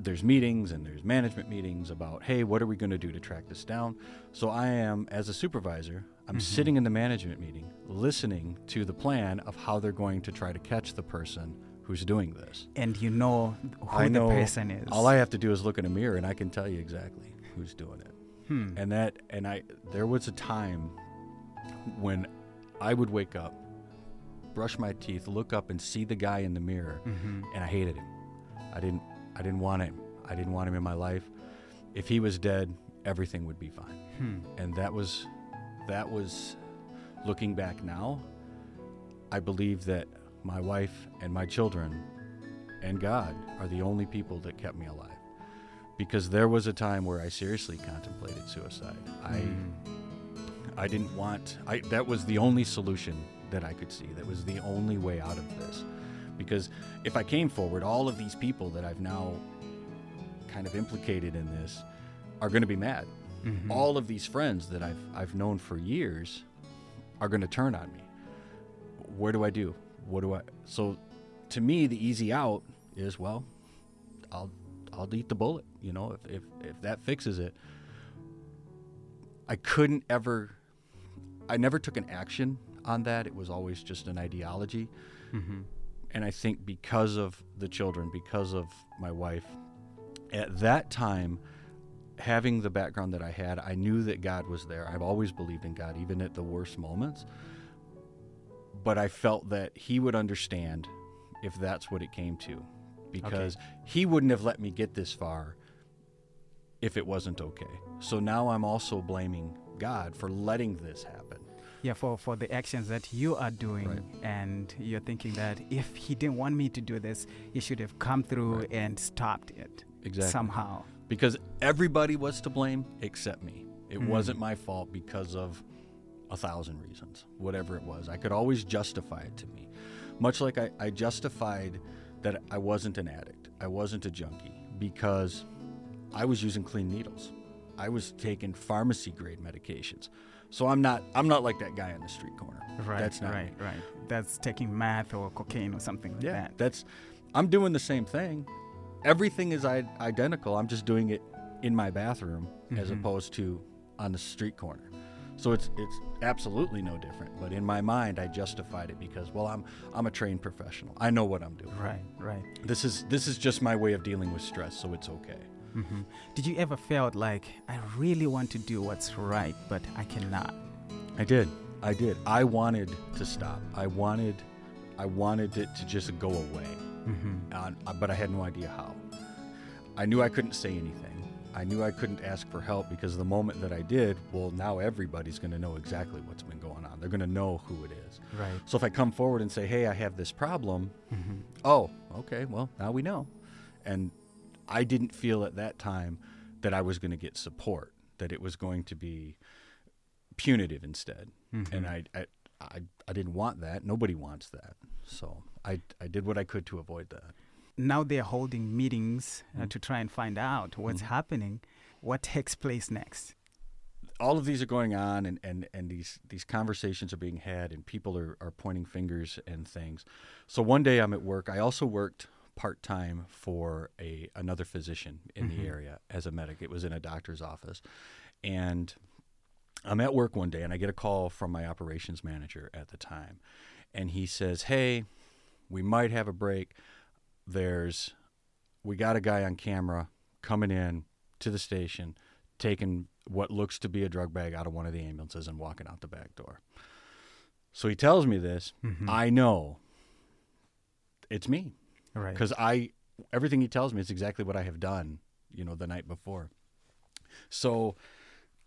[0.00, 3.18] there's meetings and there's management meetings about, hey, what are we going to do to
[3.18, 3.96] track this down?
[4.30, 6.40] So I am, as a supervisor, I'm Mhm.
[6.42, 10.52] sitting in the management meeting, listening to the plan of how they're going to try
[10.52, 12.68] to catch the person who's doing this.
[12.76, 14.86] and you know who I know the person is.
[14.92, 16.78] All I have to do is look in a mirror, and I can tell you
[16.78, 18.14] exactly who's doing it.
[18.46, 18.74] hmm.
[18.76, 20.90] And that, and I, there was a time
[21.98, 22.28] when
[22.80, 23.52] I would wake up,
[24.58, 27.44] brush my teeth, look up, and see the guy in the mirror, Mhm.
[27.54, 28.04] and I hated him.
[28.72, 29.02] I didn't,
[29.36, 29.94] I didn't want him.
[30.28, 31.22] I didn't want him in my life.
[31.94, 34.00] If he was dead, everything would be fine.
[34.18, 34.38] Hmm.
[34.60, 35.28] And that was,
[35.86, 36.56] that was,
[37.24, 38.20] looking back now,
[39.30, 40.08] I believe that
[40.42, 42.02] my wife and my children
[42.82, 45.20] and God are the only people that kept me alive.
[45.96, 48.96] Because there was a time where I seriously contemplated suicide.
[49.22, 49.72] I Mm.
[50.76, 53.16] I didn't want I that was the only solution
[53.50, 54.06] that I could see.
[54.16, 55.82] That was the only way out of this.
[56.36, 56.68] Because
[57.04, 59.32] if I came forward, all of these people that I've now
[60.52, 61.82] kind of implicated in this
[62.40, 63.06] are going to be mad.
[63.44, 63.70] Mhm.
[63.70, 66.42] All of these friends that I've I've known for years
[67.20, 68.02] are going to turn on me.
[69.16, 69.74] Where do I do?
[70.06, 70.96] What do I So
[71.50, 72.62] to me the easy out
[72.96, 73.44] is well,
[74.32, 74.50] I'll
[74.92, 77.54] I'll eat the bullet, you know, if if if that fixes it.
[79.48, 80.50] I couldn't ever
[81.48, 82.58] I never took an action
[82.88, 83.26] on that.
[83.26, 84.88] It was always just an ideology.
[85.32, 85.64] Mhm.
[86.10, 88.66] And I think because of the children, because of
[89.00, 89.44] my wife,
[90.30, 91.38] At that time,
[92.18, 94.86] having the background that I had, I knew that God was there.
[94.86, 97.24] I've always believed in God, even at the worst moments.
[98.84, 100.86] But I felt that He would understand
[101.42, 102.62] if that's what it came to,
[103.10, 105.56] because He wouldn't have let me get this far
[106.82, 107.80] if it wasn't okay.
[108.00, 111.37] So now I'm also blaming God for letting this happen.
[111.82, 114.02] Yeah, for, for the actions that you are doing, Right.
[114.24, 117.98] and you're thinking that if he didn't want me to do this, he should have
[117.98, 118.72] come through Right.
[118.72, 120.30] and stopped it Exactly.
[120.32, 120.82] somehow.
[121.08, 123.64] because everybody was to blame except me.
[123.88, 124.08] It Mm.
[124.08, 125.62] wasn't my fault because of
[126.30, 128.10] a thousand reasons, whatever it was.
[128.10, 129.68] I could always justify it to me.
[130.18, 131.80] Much like I, I justified
[132.20, 135.44] that I wasn't an addict, I wasn't a junkie, because
[136.12, 137.32] I was using clean needles.
[137.78, 140.08] I was taking pharmacy grade medications.
[140.50, 142.54] So I'm not I'm not like that guy on the street corner.
[142.84, 142.98] Right.
[143.00, 143.58] That's not right.
[143.58, 143.64] me.
[143.66, 143.80] Right.
[144.08, 146.52] That's taking meth or cocaine or something like Yeah, that.
[146.58, 146.84] that's
[147.34, 148.46] I'm doing the same thing.
[149.04, 150.56] Everything is I- identical.
[150.56, 151.22] I'm just doing it
[151.62, 153.00] in my bathroom as Mhm.
[153.00, 153.60] opposed to
[153.98, 154.90] on the street corner.
[155.36, 157.38] So it's it's absolutely no different.
[157.40, 160.94] But in my mind, I justified it because well, I'm I'm a trained professional.
[160.98, 161.76] I know what I'm doing.
[161.78, 162.04] Right.
[162.18, 162.42] Right.
[162.64, 165.38] This is this is just my way of dealing with stress, so it's okay.
[165.82, 166.02] Hmm
[166.34, 170.54] Did you ever felt like I really want to do what's right, but I cannot?
[171.18, 171.48] I did.
[171.82, 172.16] I did.
[172.26, 173.60] I wanted to stop.
[173.74, 174.34] I wanted
[174.98, 176.68] I wanted it to just go away.
[177.06, 177.52] Mm-hmm.
[177.52, 178.94] uh, but I had no idea how.
[179.96, 181.14] I knew I couldn't say anything.
[181.54, 184.78] I knew I couldn't ask for help because the moment that I did, well, now
[184.78, 187.00] everybody's going to know exactly what's been going on.
[187.00, 188.20] They're going to know who it is.
[188.38, 188.60] Right.
[188.66, 191.36] So if I come forward and say, "Hey, I have this problem," Mm-hmm.
[191.64, 193.26] oh, okay, well, now we know.
[193.86, 194.10] And
[194.68, 196.18] I didn't feel at that time
[196.60, 199.36] that I was going to get support, that it was going to be
[200.36, 201.30] punitive instead.
[201.54, 201.74] Mm-hmm.
[201.74, 202.26] And I, I,
[202.60, 202.78] I,
[203.08, 203.84] I didn't want that.
[203.84, 204.74] Nobody wants that.
[205.04, 207.34] So I, I did what I could to avoid that.
[207.80, 209.70] now they're holding meetings uh, Mhm.
[209.70, 211.06] to try and find out what's Mhm.
[211.06, 211.60] happening.
[212.00, 213.34] What takes place next?
[214.20, 217.70] all of these are going on and, and, and these, these conversations are being had
[217.70, 220.04] and people are, are pointing fingers and things.
[220.48, 221.48] So one day I'm at work.
[221.48, 222.26] I also worked
[222.58, 225.56] part time for a another physician in Mhm.
[225.56, 226.60] the area as a medic.
[226.60, 227.80] It was in a doctor's office.
[228.42, 228.92] And
[229.84, 232.88] I'm at work one day and I get a call from my operations manager at
[232.88, 233.38] the time.
[233.94, 235.04] And he says, Hey,
[235.70, 236.74] we might have a break.
[237.46, 238.12] There's
[238.82, 240.08] we got a guy on camera
[240.42, 241.04] coming in
[241.38, 242.16] to the station
[242.58, 245.58] taking what looks to be a drug bag out of one of the ambulances and
[245.58, 246.60] walking out the back door.
[247.72, 248.72] So he tells me this.
[248.82, 249.08] Mhm.
[249.08, 249.78] I know
[251.30, 251.72] it's me
[252.18, 252.34] right.
[252.34, 252.90] because I
[253.32, 255.18] everything he tells me is exactly what I have done,
[255.52, 256.50] you know, the night before.
[257.50, 257.96] So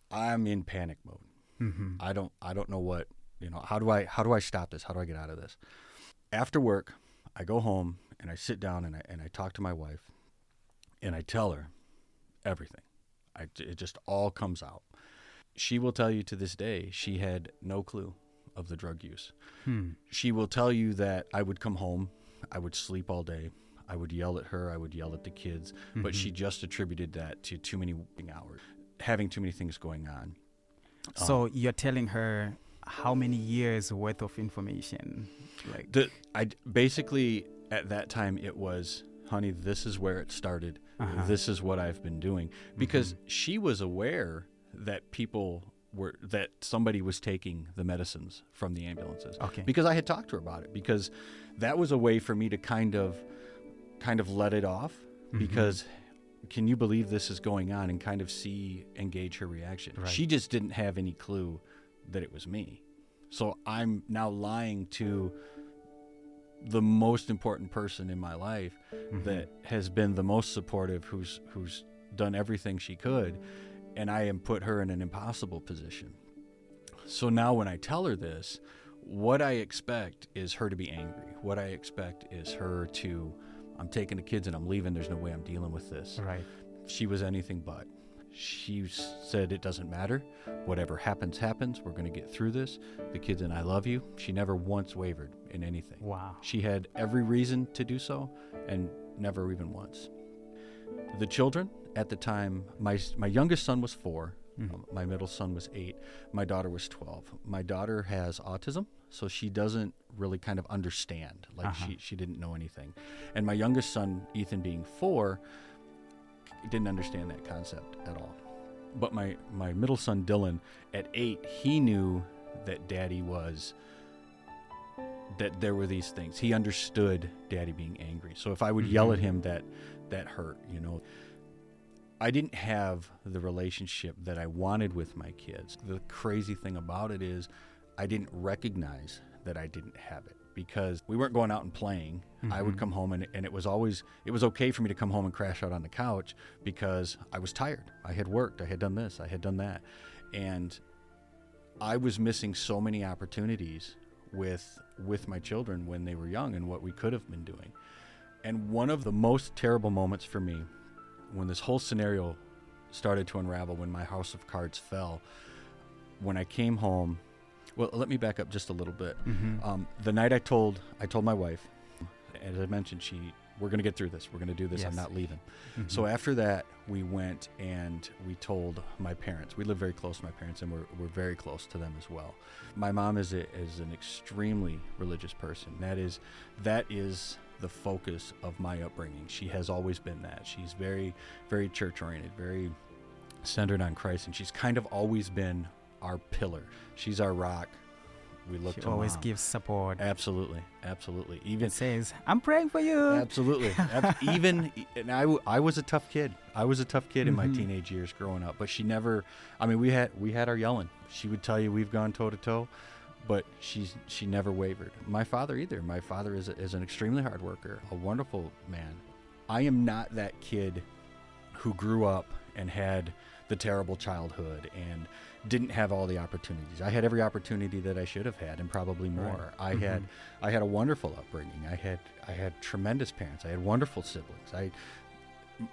[0.10, 1.20] I'm in panic mode.
[1.62, 1.96] Mm-hmm.
[2.00, 3.08] I don't I don't know what,
[3.40, 4.84] you know, how do I how do I stop this?
[4.84, 5.58] How do I get out of this?
[6.32, 6.94] After work,
[7.36, 10.02] I go home and I sit down and I and I talk to my wife
[11.02, 11.70] and I tell her
[12.46, 12.82] everything.
[13.36, 14.84] I, it just all comes out.
[15.56, 18.14] She will tell you to this day she had no clue
[18.56, 19.32] of the drug use.
[19.66, 19.92] Hmm.
[20.10, 22.10] She will tell you that I would come home,
[22.52, 23.50] I would sleep all day,
[23.88, 26.36] I would yell at her, I would yell at the kids, but she mm-hmm.
[26.36, 27.94] just attributed that to too many
[28.34, 28.62] hours,
[29.00, 30.36] having too many things going on.
[31.16, 35.28] So um, you're telling her how many years worth of information?
[35.74, 40.80] Like The I basically at that time it was, honey, this is where it started.
[41.00, 41.26] Uh-huh.
[41.26, 43.28] This is what I've been doing because mm-hmm.
[43.28, 49.38] she was aware that people were that somebody was taking the medicines from the ambulances.
[49.42, 49.64] Okay.
[49.66, 51.12] Because I had talked to her about it because
[51.60, 53.16] that was a way for me to kind of
[54.00, 54.94] kind of let it off
[55.32, 55.40] Mhm.
[55.40, 55.86] because
[56.50, 59.94] can you believe this is going on and kind of see engage her reaction.
[59.98, 60.08] Right.
[60.10, 61.62] She just didn't have any clue
[62.10, 62.82] that it was me.
[63.30, 65.32] So I'm now lying to
[66.64, 69.24] the most important person in my life Mhm.
[69.24, 71.84] that has been the most supportive who's who's
[72.16, 73.38] done everything she could
[73.96, 76.14] and I am put her in an impossible position.
[77.06, 78.60] So now when I tell her this,
[79.02, 81.34] what I expect is her to be angry.
[81.42, 83.34] What I expect is her to
[83.80, 84.94] I'm taking the kids and I'm leaving.
[84.94, 86.20] There's no way I'm dealing with this.
[86.24, 86.44] right.
[86.86, 87.86] She was anything but.
[88.34, 90.24] She said it doesn't matter.
[90.66, 91.82] Whatever happens, happens.
[91.82, 92.80] We're going to get through this.
[93.12, 94.04] The kids and I love you.
[94.18, 95.98] She never once wavered in anything.
[96.00, 96.38] Wow.
[96.42, 98.30] She had every reason to do so
[98.68, 100.10] and never even once.
[101.20, 104.74] The children at the time, my, my youngest son was 4 Mhm.
[104.74, 105.96] um, my middle son was eight,
[106.34, 107.24] my daughter was 12.
[107.46, 111.48] My daughter has autism, so she doesn't really kind of understand.
[111.56, 111.86] Like Uh-huh.
[111.88, 112.94] she, she didn't know anything.
[113.36, 115.40] And my youngest son, Ethan, being four,
[116.70, 118.36] didn't understand that concept at all.
[119.00, 120.60] But my, my middle son, Dylan,
[120.94, 122.24] at eight, he knew
[122.66, 123.74] that daddy was
[125.38, 126.38] that there were these things.
[126.38, 128.34] He understood daddy being angry.
[128.36, 129.64] So if I would yell at him that
[130.10, 131.02] that hurt, you know.
[132.22, 135.78] I didn't have the relationship that I wanted with my kids.
[135.88, 137.50] The crazy thing about it is,
[137.98, 142.24] I didn't recognize that I didn't have it because we weren't going out and playing.
[142.52, 142.80] I would Mhm.
[142.80, 145.26] come home and, and it was always it was okay for me to come home
[145.26, 147.90] and crash out on the couch because I was tired.
[148.06, 149.82] I had worked, I had done this, I had done that.
[150.34, 150.80] And
[151.80, 153.96] I was missing so many opportunities
[154.32, 157.72] with with my children when they were young and what we could have been doing.
[158.44, 160.64] And one of the most terrible moments for me
[161.34, 162.36] when this whole scenario
[162.92, 165.22] started to unravel when my house of cards fell
[166.20, 167.20] when I came home
[167.76, 169.66] well let me back up just a little bit Mhm.
[169.66, 171.68] um, the night I told I told my wife,
[172.42, 174.28] as I mentioned, she we're gonna get through this.
[174.34, 174.84] We're gonna do this.
[174.84, 175.40] I'm not leaving.
[175.78, 175.92] Mhm.
[175.92, 179.56] So after that, we went and we told my parents.
[179.56, 182.10] We live very close to my parents, and we're, we're very close to them as
[182.10, 182.34] well.
[182.76, 185.76] My mom is a, is an extremely religious person.
[185.80, 186.20] That is
[186.64, 189.26] that is the focus of my upbringing.
[189.28, 190.42] She has always been that.
[190.46, 191.14] She's very
[191.50, 192.72] very church oriented, very
[193.44, 195.68] centered on Christ, and she's kind of always been
[196.02, 196.64] our pillar.
[196.96, 197.70] She's our rock.
[198.52, 199.22] We look she to always Mom.
[199.22, 200.02] gives support.
[200.02, 201.40] Absolutely, absolutely.
[201.46, 203.74] Even It says, "I'm praying for you." absolutely,
[204.34, 206.34] even and I, I was a tough kid.
[206.56, 207.56] I was a tough kid in my Mhm.
[207.56, 208.56] teenage years growing up.
[208.58, 209.24] But she never.
[209.60, 210.90] I mean, we had we had our yelling.
[211.10, 212.68] She would tell you we've gone toe to toe,
[213.28, 214.92] but she's she never wavered.
[215.08, 215.82] My father either.
[215.82, 218.94] My father is a, is an extremely hard worker, a wonderful man.
[219.50, 220.82] I am not that kid
[221.54, 223.14] who grew up and had
[223.48, 225.06] the terrible childhood and
[225.48, 226.82] didn't have all the opportunities.
[226.82, 229.34] I had every opportunity that I should have had and probably Right.
[229.34, 229.54] more.
[229.60, 229.80] I Mhm.
[229.80, 230.04] had
[230.42, 231.66] I had a wonderful upbringing.
[231.70, 233.44] I had I had tremendous parents.
[233.46, 234.54] I had wonderful siblings.
[234.54, 234.72] I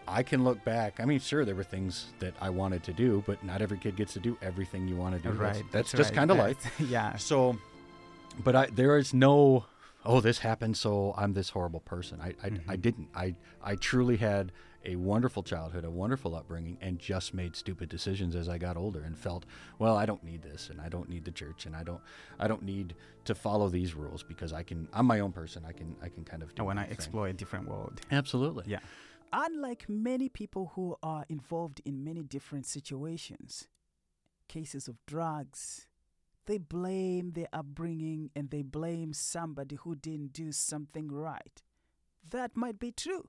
[0.07, 1.01] I can look back.
[1.01, 3.97] I mean, sure, there were things that I wanted to do, but not every kid
[3.97, 5.35] gets to do everything you want to do.
[5.35, 5.55] Right.
[5.73, 6.17] That's, that's just right.
[6.17, 6.81] kind of life.
[6.89, 7.17] Yeah.
[7.17, 7.57] So,
[8.45, 9.67] but I there is no,
[10.05, 12.21] oh, this happened, so I'm this horrible person.
[12.21, 12.83] I I, I Mhm.
[12.83, 13.09] didn't.
[13.15, 14.53] I I truly had
[14.85, 19.01] a wonderful childhood, a wonderful upbringing, and just made stupid decisions as I got older
[19.03, 19.45] and felt,
[19.79, 22.01] well, I don't need this, and I don't need the church, and I don't
[22.39, 24.89] I don't need to follow these rules because I can.
[24.93, 25.65] I'm my own person.
[25.69, 26.93] I can I can kind of do I my to thing.
[26.95, 28.01] explore a different world.
[28.13, 28.65] Absolutely.
[28.69, 28.79] Yeah.
[29.33, 33.69] Unlike many people who are involved in many different situations,
[34.49, 35.87] cases of drugs,
[36.47, 41.63] they blame their upbringing and they blame somebody who didn't do something right.
[42.31, 43.29] That might be true.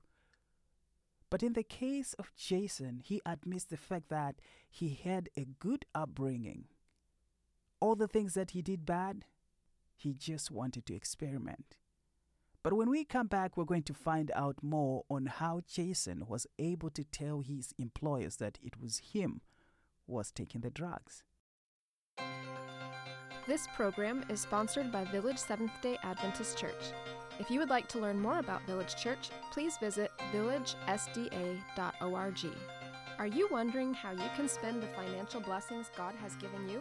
[1.28, 4.36] But in the case of Jason, he admits the fact that
[4.68, 6.64] he had a good upbringing.
[7.78, 9.24] All the things that he did bad,
[9.96, 11.76] he just wanted to experiment.
[12.62, 16.46] But when we come back, we're going to find out more on how Jason was
[16.58, 19.40] able to tell his employers that it was him
[20.06, 21.22] who was taking the drugs.
[23.46, 26.92] This program is sponsored by Village Seventh day Adventist Church.
[27.38, 32.46] If you would like to learn more about Village Church, please visit villagesda.org.
[33.18, 36.80] Are you wondering how you can spend the financial blessings God has given you?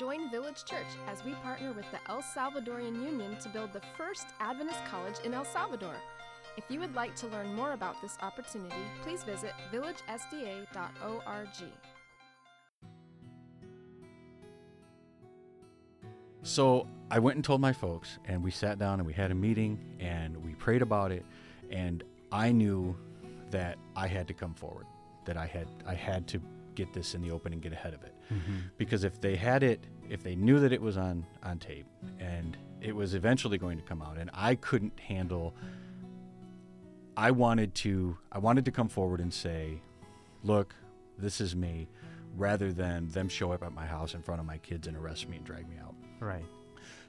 [0.00, 4.28] Join Village Church as we partner with the El Salvadorian Union to build the first
[4.40, 5.94] Adventist college in El Salvador.
[6.56, 11.48] If you would like to learn more about this opportunity, please visit villagesda.org.
[16.44, 19.34] So I went and told my folks, and we sat down and we had a
[19.34, 21.26] meeting and we prayed about it.
[21.70, 22.96] And I knew
[23.50, 24.86] that I had to come forward,
[25.26, 26.40] that I had I had to
[26.80, 28.14] get this in the open and get ahead of it.
[28.32, 28.58] Mm-hmm.
[28.76, 31.86] Because if they had it, if they knew that it was on on tape
[32.18, 35.54] and it was eventually going to come out, and I couldn't handle.
[37.16, 39.82] I wanted to I wanted to come forward and say,
[40.42, 40.74] look,
[41.18, 41.88] this is me,
[42.36, 45.28] rather than them show up at my house in front of my kids and arrest
[45.28, 45.94] me and drag me out.
[46.20, 46.46] Right.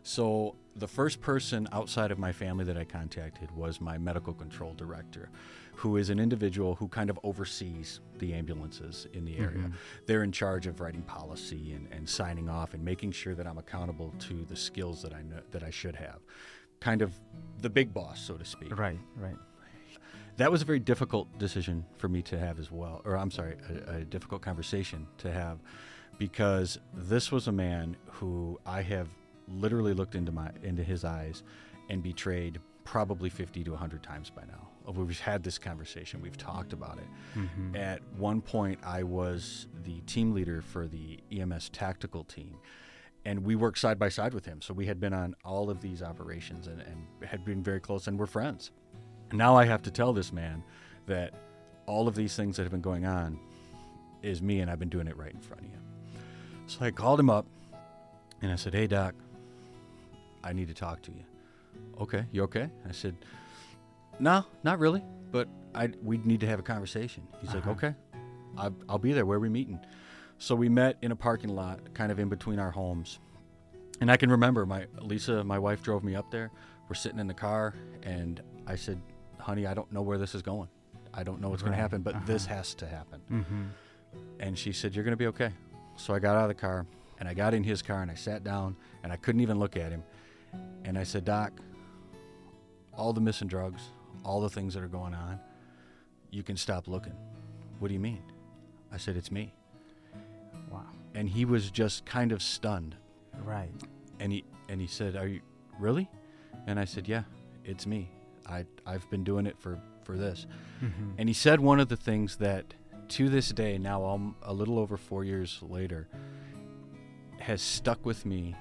[0.03, 4.73] So the first person outside of my family that I contacted was my medical control
[4.73, 5.29] director,
[5.81, 9.57] who is an individual who kind of oversees the ambulances in the area.
[9.57, 9.73] Mhm.
[10.05, 13.57] They're in charge of writing policy and, and signing off and making sure that I'm
[13.57, 16.19] accountable to the skills that I know that I should have.
[16.81, 17.19] Kind of
[17.61, 18.77] the big boss, so to speak.
[18.77, 19.35] Right, right.
[20.37, 23.57] That was a very difficult decision for me to have as well, or I'm sorry,
[23.87, 25.57] a, a difficult conversation to have,
[26.19, 29.07] because this was a man who I have
[29.47, 31.41] literally looked into my into his eyes
[31.89, 34.67] and betrayed probably 50 to 100 times by now.
[34.87, 37.07] We've had this conversation, we've talked about it.
[37.39, 37.75] Mhm.
[37.77, 42.57] At one point, I was the team leader for the EMS tactical team,
[43.23, 44.61] and we worked side by side with him.
[44.61, 48.07] So we had been on all of these operations and, and had been very close,
[48.07, 48.71] and we're friends.
[49.29, 50.63] And now I have to tell this man
[51.05, 51.33] that
[51.85, 53.39] all of these things that have been going on
[54.23, 55.77] is me, and I've been doing it right in front of you.
[56.67, 57.45] So I called him up,
[58.41, 59.13] and I said, "Hey, Doc,
[60.43, 61.23] I need to talk to you."
[61.99, 62.69] Okay, you okay?
[62.87, 63.15] I said,
[64.21, 67.71] "No, not really, but I we need to have a conversation." He's like, Uh-huh.
[67.71, 67.95] "Okay."
[68.57, 69.25] I'll, I'll be there.
[69.25, 69.79] Where are we meeting?
[70.37, 73.19] So we met in a parking lot, kind of in between our homes.
[74.01, 76.51] And I can remember my Lisa, my wife, drove me up there.
[76.89, 79.01] We're sitting in the car, and I said,
[79.39, 80.69] "Honey, I don't know where this is going.
[81.13, 82.55] I don't know what's going to happen, but this uh-huh.
[82.55, 83.63] has to happen." Mm-hmm.
[84.39, 85.51] And she said, You're going to be okay.
[85.95, 86.85] So I got out of the car
[87.19, 89.77] and I got in his car and I sat down and I couldn't even look
[89.77, 90.03] at him.
[90.83, 91.51] And I said, Doc,
[92.97, 93.83] all the missing drugs,
[94.23, 95.39] all the things that are going on,
[96.29, 97.15] you can stop looking.
[97.79, 98.23] What do you mean?
[98.91, 99.53] I said, It's me.
[100.69, 100.85] Wow.
[101.15, 102.95] And he was just kind of stunned.
[103.43, 103.71] Right.
[104.19, 105.41] And he and he said, Are you
[105.79, 106.09] really?
[106.67, 107.23] And I said, Yeah,
[107.65, 108.09] it's me.
[108.47, 110.45] I I've been doing it for, for this.
[110.83, 111.11] Mm-hmm.
[111.17, 112.73] And he said one of the things that,
[113.09, 116.07] to this day, now um, a little over four years later,
[117.39, 118.55] has stuck with me.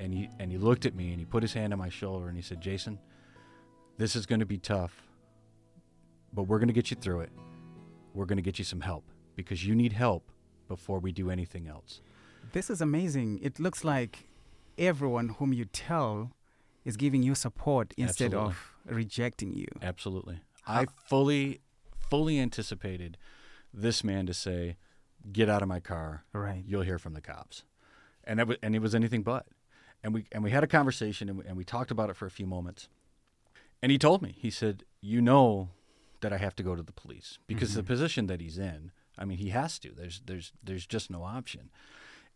[0.00, 2.28] And he and he looked at me and he put his hand on my shoulder
[2.28, 2.98] and he said, "Jason,
[3.98, 5.02] this is going to be tough,
[6.32, 7.30] but we're going to get you through it.
[8.14, 9.04] We're going to get you some help
[9.36, 10.30] because you need help
[10.68, 12.00] before we do anything else."
[12.52, 13.40] This is amazing.
[13.42, 14.28] It looks like
[14.78, 16.32] everyone whom you tell
[16.84, 18.50] is giving you support instead Absolutely.
[18.50, 19.66] of rejecting you.
[19.82, 20.40] Absolutely.
[20.62, 21.60] How- I fully,
[22.10, 23.16] fully anticipated
[23.72, 24.76] this man to say,
[25.32, 26.24] "Get out of my car.
[26.32, 26.62] Right.
[26.66, 27.64] You'll hear from the cops,"
[28.24, 29.46] and that was, and it was anything but.
[30.02, 32.26] And we and we had a conversation and we, and we talked about it for
[32.26, 32.88] a few moments.
[33.84, 35.68] And he told me, he said, "You know
[36.22, 37.86] that I have to go to the police because the Mhm.
[37.86, 38.92] position that he's in.
[39.18, 39.90] I mean, he has to.
[39.92, 41.70] There's there's there's just no option."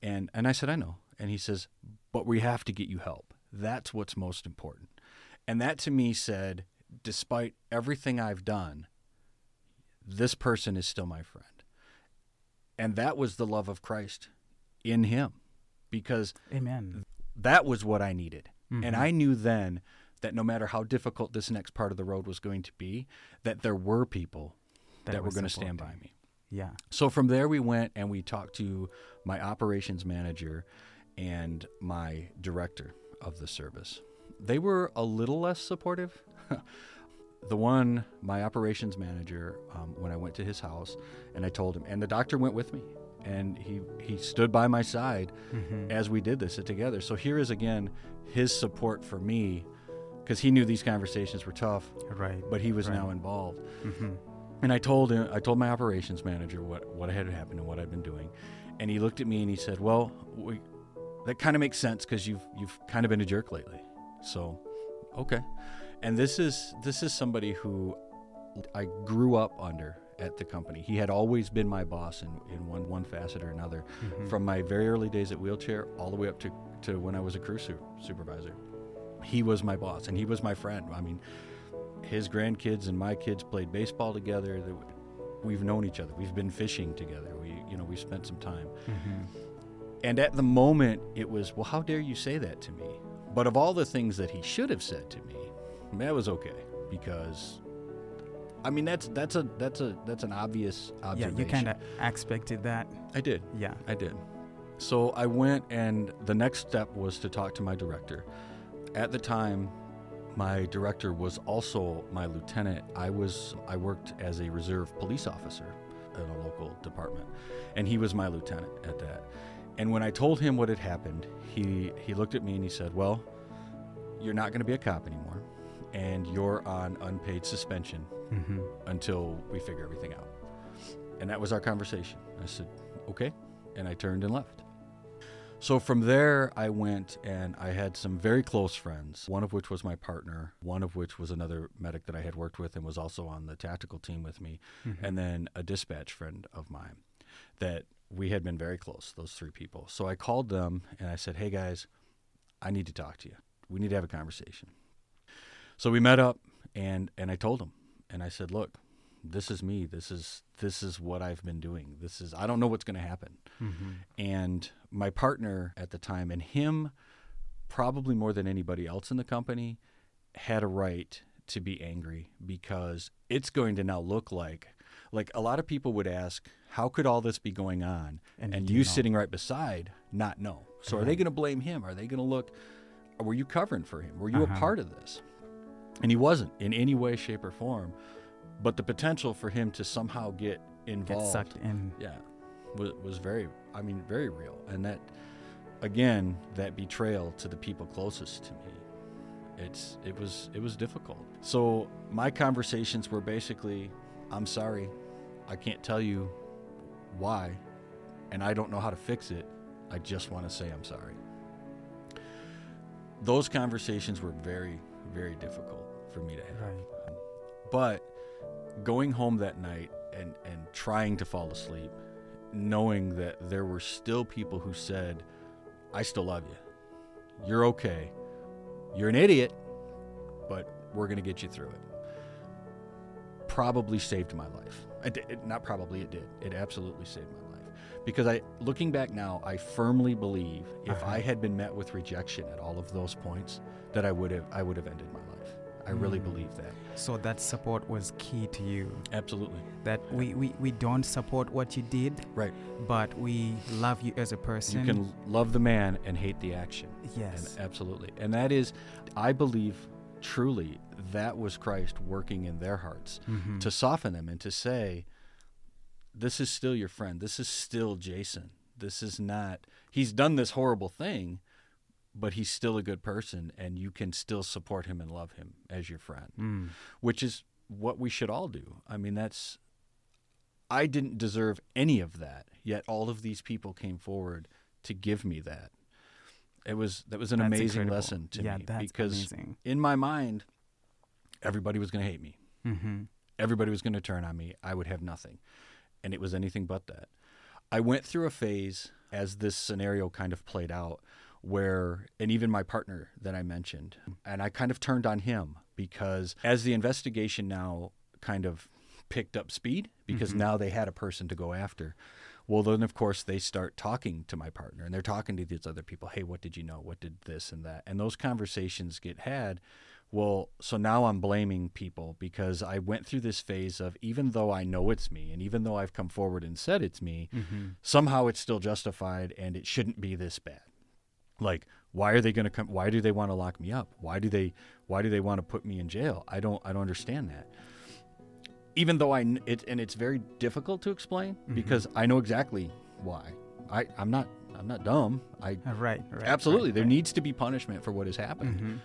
[0.02, 1.66] And and I said, "I know." And he says,
[2.12, 3.32] "But we have to get you help.
[3.50, 5.00] That's what's most important."
[5.46, 6.66] And that to me said,
[7.02, 8.86] despite everything I've done,
[10.04, 11.64] this person is still my friend.
[12.76, 14.28] And that was the love of Christ
[14.84, 15.40] in him
[15.88, 17.06] because Amen.
[17.34, 18.50] that was what I needed.
[18.70, 18.98] And Mhm.
[18.98, 19.80] I knew then
[20.20, 23.06] that no matter how difficult this next part of the road was going to be,
[23.42, 24.54] that there were people
[25.04, 26.14] that, were going to stand by me.
[26.50, 26.70] Yeah.
[26.90, 28.88] So from there, we went and we talked to
[29.24, 30.64] my operations manager
[31.16, 34.00] and my director of the service.
[34.40, 36.22] They were a little less supportive.
[37.48, 40.96] the one, my operations manager, um, when I went to his house
[41.34, 42.80] and I told him, and the doctor went with me,
[43.24, 45.90] and he he stood by my side Mhm.
[45.90, 47.00] as we did this together.
[47.00, 47.90] So here is again
[48.26, 49.64] his support for me,
[50.28, 52.44] because he knew these conversations were tough, Right.
[52.50, 52.96] but he was Right.
[52.96, 53.60] now involved.
[53.82, 54.10] Mm-hmm.
[54.60, 57.78] And I told him, I told my operations manager what, what had happened and what
[57.78, 58.28] I'd been doing,
[58.78, 60.60] and he looked at me and he said, "Well, we,
[61.24, 63.80] that kind of makes sense because you've you've kind of been a jerk lately."
[64.22, 64.58] So,
[65.16, 65.40] okay.
[66.02, 67.96] And this is this is somebody who
[68.74, 70.82] I grew up under at the company.
[70.82, 74.28] He had always been my boss in, in one one facet or another, Mhm.
[74.28, 76.50] from my very early days at wheelchair all the way up to,
[76.82, 78.54] to when I was a crew su- supervisor.
[79.22, 80.86] He was my boss and he was my friend.
[80.94, 81.20] I mean,
[82.02, 84.62] his grandkids and my kids played baseball together.
[85.44, 86.12] We've known each other.
[86.16, 87.34] We've been fishing together.
[87.40, 88.66] We, you know, we spent some time.
[88.86, 89.26] Mhm.
[90.04, 92.86] And at the moment, it was, well, how dare you say that to me?
[93.34, 95.34] But of all the things that he should have said to me,
[95.94, 96.54] that was okay
[96.90, 97.60] because,
[98.64, 102.62] I mean, that's that's a that's a that's an obvious Yeah, you kind of expected
[102.64, 102.86] that.
[103.14, 103.42] I did.
[103.58, 103.74] Yeah.
[103.86, 104.14] I did.
[104.78, 108.24] So I went, and the next step was to talk to my director.
[108.94, 109.68] At the time,
[110.36, 112.84] my director was also my lieutenant.
[112.96, 115.74] I was I worked as a reserve police officer
[116.14, 117.26] at a local department,
[117.76, 119.24] and he was my lieutenant at that.
[119.78, 122.70] And when I told him what had happened, he he looked at me and he
[122.70, 123.22] said, "Well,
[124.20, 125.42] you're not going to be a cop anymore,
[125.92, 128.60] and you're on unpaid suspension Mm-hmm.
[128.88, 130.28] until we figure everything out.
[131.18, 132.18] And that was our conversation.
[132.42, 132.66] I said,
[133.08, 133.32] okay.
[133.74, 134.64] And I turned and left.
[135.60, 139.68] So from there, I went and I had some very close friends, one of which
[139.70, 142.84] was my partner, one of which was another medic that I had worked with and
[142.84, 145.04] was also on the tactical team with me, Mm-hmm.
[145.04, 146.96] and then a dispatch friend of mine
[147.58, 149.86] that we had been very close, those three people.
[149.90, 151.86] So I called them and I said, hey guys,
[152.62, 153.34] I need to talk to you.
[153.68, 154.68] We need to have a conversation.
[155.76, 156.38] So we met up
[156.74, 157.72] and, and I told them,
[158.08, 158.70] and I said, "Look,
[159.24, 159.86] this is me.
[159.86, 161.96] This is this is what I've been doing.
[162.00, 163.90] This is I don't know what's going to happen." Mm-hmm.
[164.18, 166.90] And my partner at the time and him
[167.68, 169.78] probably more than anybody else in the company
[170.34, 174.68] had a right to be angry because it's going to now look like
[175.12, 178.54] like a lot of people would ask, "How could all this be going on?" And
[178.54, 178.82] And, you know.
[178.84, 180.66] sitting right beside not know.
[180.82, 181.16] So are they Uh-huh.
[181.16, 181.84] going to blame him?
[181.84, 182.50] Are they going to look
[183.20, 184.16] were you covering for him?
[184.20, 184.54] Were you Uh-huh.
[184.54, 185.22] a part of this?
[186.02, 187.92] And he wasn't in any way, shape, or form.
[188.62, 191.92] But the potential for him to somehow get Get involved, sucked in.
[192.00, 192.16] yeah,
[192.76, 194.56] was, was very, I mean, very real.
[194.68, 194.98] And that,
[195.82, 198.58] again, that betrayal to the people closest to me,
[199.58, 201.18] it's it was it was difficult.
[201.40, 203.90] So my conversations were basically,
[204.30, 204.88] I'm sorry,
[205.46, 206.30] I can't tell you
[207.18, 207.52] why,
[208.32, 209.46] and I don't know how to fix it.
[209.90, 211.14] I just want to say I'm sorry.
[213.22, 214.80] Those conversations were very,
[215.12, 216.60] very difficult for me to have.
[216.60, 216.84] Right.
[217.70, 218.02] But
[218.84, 221.90] going home that night and, and trying to fall asleep,
[222.52, 225.22] knowing that there were still people who said,
[225.92, 227.46] I still love you.
[227.46, 228.10] You're okay.
[228.96, 229.52] You're an idiot,
[230.48, 231.80] but we're going to get you through it.
[233.46, 234.86] Probably saved my life.
[235.04, 236.26] It, it, not probably, it did.
[236.40, 237.66] It absolutely saved my life.
[238.04, 241.12] Because I, looking back now, I firmly believe if Uh-huh.
[241.12, 243.60] I had been met with rejection at all of those points,
[243.92, 245.27] that I would have, I would have ended my life.
[245.88, 246.72] I really believe that.
[246.96, 248.94] So that support was key to you.
[249.12, 249.60] Absolutely.
[249.84, 252.52] That we, we, we don't support what you did, Right.
[252.86, 254.80] but we love you as a person.
[254.80, 256.88] You can love the man and hate the action.
[257.16, 257.54] Yes.
[257.56, 258.10] And absolutely.
[258.18, 258.72] And that is,
[259.16, 259.76] I believe
[260.20, 260.78] truly
[261.12, 263.60] that was Christ working in their hearts Mhm.
[263.60, 265.06] to soften them and to say,
[266.14, 267.20] this is still your friend.
[267.20, 268.50] This is still Jason.
[268.76, 271.38] This is not, he's done this horrible thing,
[272.18, 275.54] but he's still a good person and you can still support him and love him
[275.70, 276.68] as your friend, Mm.
[277.00, 278.82] which is what we should all do.
[278.88, 279.58] I mean, that's,
[280.70, 284.48] I didn't deserve any of that, yet all of these people came forward
[284.84, 285.70] to give me that.
[286.66, 287.94] It was that was an That's amazing incredible.
[287.96, 289.56] lesson to yeah, me because amazing.
[289.64, 290.44] in my mind,
[291.42, 292.36] everybody was going to hate me.
[292.66, 293.02] Mm-hmm.
[293.38, 294.54] Everybody was going to turn on me.
[294.62, 295.38] I would have nothing,
[296.04, 297.08] and it was anything but that.
[297.70, 301.00] I went through a phase as this scenario kind of played out,
[301.48, 305.56] where and even my partner that I mentioned, and I kind of turned on him
[305.76, 308.68] because as the investigation now kind of
[309.08, 310.36] picked up speed because Mhm.
[310.36, 311.94] now they had a person to go after.
[312.46, 315.66] Well, then of course they start talking to my partner and they're talking to these
[315.66, 316.08] other people.
[316.08, 316.80] Hey, what did you know?
[316.80, 317.82] What did this and that?
[317.86, 319.60] And those conversations get had.
[320.10, 324.50] Well, so now I'm blaming people because I went through this phase of even though
[324.50, 327.68] I know it's me and even though I've come forward and said it's me, Mm-hmm.
[327.82, 330.62] somehow it's still justified and it shouldn't be this bad.
[331.40, 332.68] Like, why are they going to come?
[332.68, 333.88] Why do they want to lock me up?
[334.00, 334.54] Why do they?
[334.86, 336.24] Why do they want to put me in jail?
[336.28, 336.60] I don't.
[336.64, 337.46] I don't understand that.
[338.76, 341.54] Even though I, it and it's very difficult to explain Mm-hmm.
[341.54, 342.70] because I know exactly
[343.02, 343.32] why.
[343.70, 344.28] I, I'm not.
[344.58, 345.20] I'm not dumb.
[345.40, 346.22] I Uh, right, right.
[346.24, 346.68] absolutely.
[346.70, 346.88] right, there right.
[346.88, 348.60] needs to be punishment for what has happened.
[348.60, 348.78] Mhm.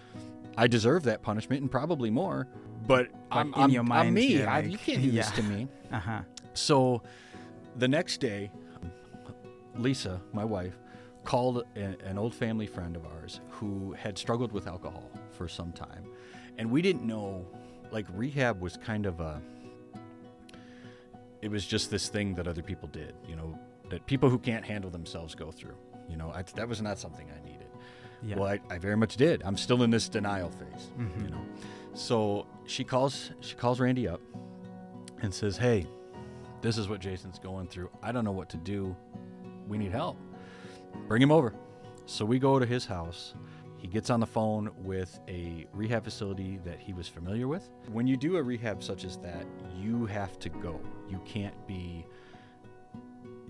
[0.56, 2.48] I deserve that punishment and probably more.
[2.86, 4.26] But, I'm, in I'm, your I'm me.
[4.38, 5.68] you're I, you can't do this to me.
[5.92, 6.22] Uh-huh.
[6.54, 7.02] So
[7.78, 8.52] the next day,
[9.76, 10.74] Lisa, my wife,
[11.24, 15.72] called a, an old family friend of ours who had struggled with alcohol for some
[15.72, 16.06] time.
[16.58, 17.46] And we didn't know,
[17.92, 19.42] like, rehab was kind of a,
[21.42, 23.58] it was just this thing that other people did, you know,
[23.90, 25.76] that people who can't handle themselves go through.
[26.10, 27.68] You know, I, that was not something I needed.
[28.22, 28.38] Yeah.
[28.38, 29.42] Well, I, I very much did.
[29.44, 31.24] I'm still in this denial phase, Mhm.
[31.24, 31.46] you know.
[31.94, 34.22] So she calls she calls Randy up
[35.22, 35.86] and says, "Hey,
[36.62, 37.90] this is what Jason's going through.
[38.02, 38.96] I don't know what to do.
[39.68, 40.18] We need help.
[41.08, 41.54] Bring him over."
[42.06, 43.34] So we go to his house.
[43.78, 47.70] He gets on the phone with a rehab facility that he was familiar with.
[47.92, 49.46] When you do a rehab such as that,
[49.78, 50.80] you have to go.
[51.10, 52.06] You can't be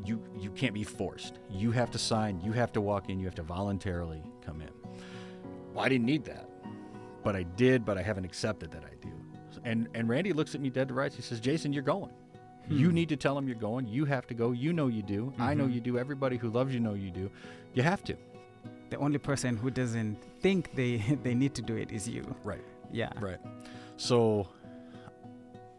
[0.04, 1.40] you you can't be forced.
[1.50, 4.72] You have to sign, you have to walk in, you have to voluntarily come in.
[5.74, 6.50] Well, I didn't need that.
[7.24, 9.12] But I did, but I haven't accepted that I do.
[9.64, 11.16] And and Randy looks at me dead to rights.
[11.16, 12.12] He says, "Jason, you're going.
[12.70, 12.94] You Hmm.
[12.96, 13.88] need to tell them you're going.
[13.88, 14.52] You have to go.
[14.52, 15.34] You know you do.
[15.38, 15.74] I know Mhm.
[15.74, 15.98] you do.
[15.98, 17.30] Everybody who loves you know you do.
[17.74, 18.16] You have to."
[18.90, 22.24] The only person who doesn't think they they need to do it is you.
[22.44, 22.64] Right.
[22.92, 23.12] Yeah.
[23.20, 23.40] Right.
[23.98, 24.48] So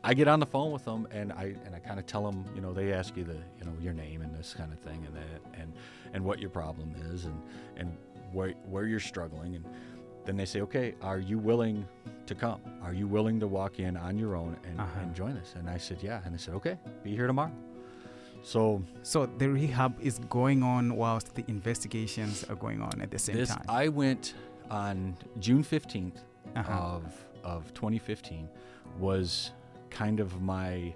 [0.03, 2.45] I get on the phone with them and I and I kind of tell them,
[2.55, 5.03] you know, they ask you the, you know, your name and this kind of thing
[5.07, 5.73] and that and
[6.13, 7.41] and what your problem is and
[7.77, 7.97] and
[8.33, 9.65] where where you're struggling and
[10.25, 11.87] then they say, okay, are you willing
[12.27, 12.61] to come?
[12.83, 15.01] Are you willing to walk in on your own and, Uh-huh.
[15.03, 15.55] and join us?
[15.57, 16.21] And I said, yeah.
[16.25, 17.53] And they said, okay, be here tomorrow.
[18.43, 23.19] So So the rehab is going on whilst the investigations are going on at the
[23.19, 23.65] same this time.
[23.69, 24.35] I went
[24.71, 26.19] on June 15th
[26.57, 26.73] Uh-huh.
[26.73, 27.03] of
[27.43, 28.49] of 2015
[28.99, 29.53] was
[29.91, 30.95] kind of my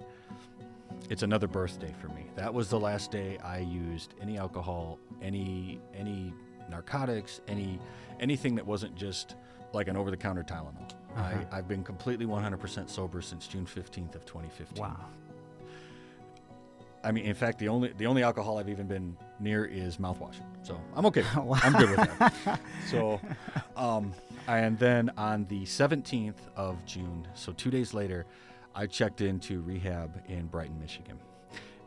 [1.09, 2.25] it's another birthday for me.
[2.35, 6.33] That was the last day I used any alcohol, any any
[6.69, 7.79] narcotics, any
[8.19, 9.35] anything that wasn't just
[9.73, 10.91] like an over-the-counter Tylenol.
[11.15, 11.37] Uh-huh.
[11.51, 14.81] I, I've been completely 100% sober since June 15th of 2015.
[14.81, 14.97] wow.
[17.03, 20.35] I mean, in fact, the only the only alcohol I've even been near is mouthwash.
[20.63, 21.23] So I'm okay.
[21.35, 21.57] Wow.
[21.63, 22.59] I'm good with that.
[22.89, 23.21] so,
[23.77, 24.13] um,
[24.47, 28.25] and then on the 17th of June, so two days later,
[28.75, 31.19] I checked into rehab in Brighton, Michigan,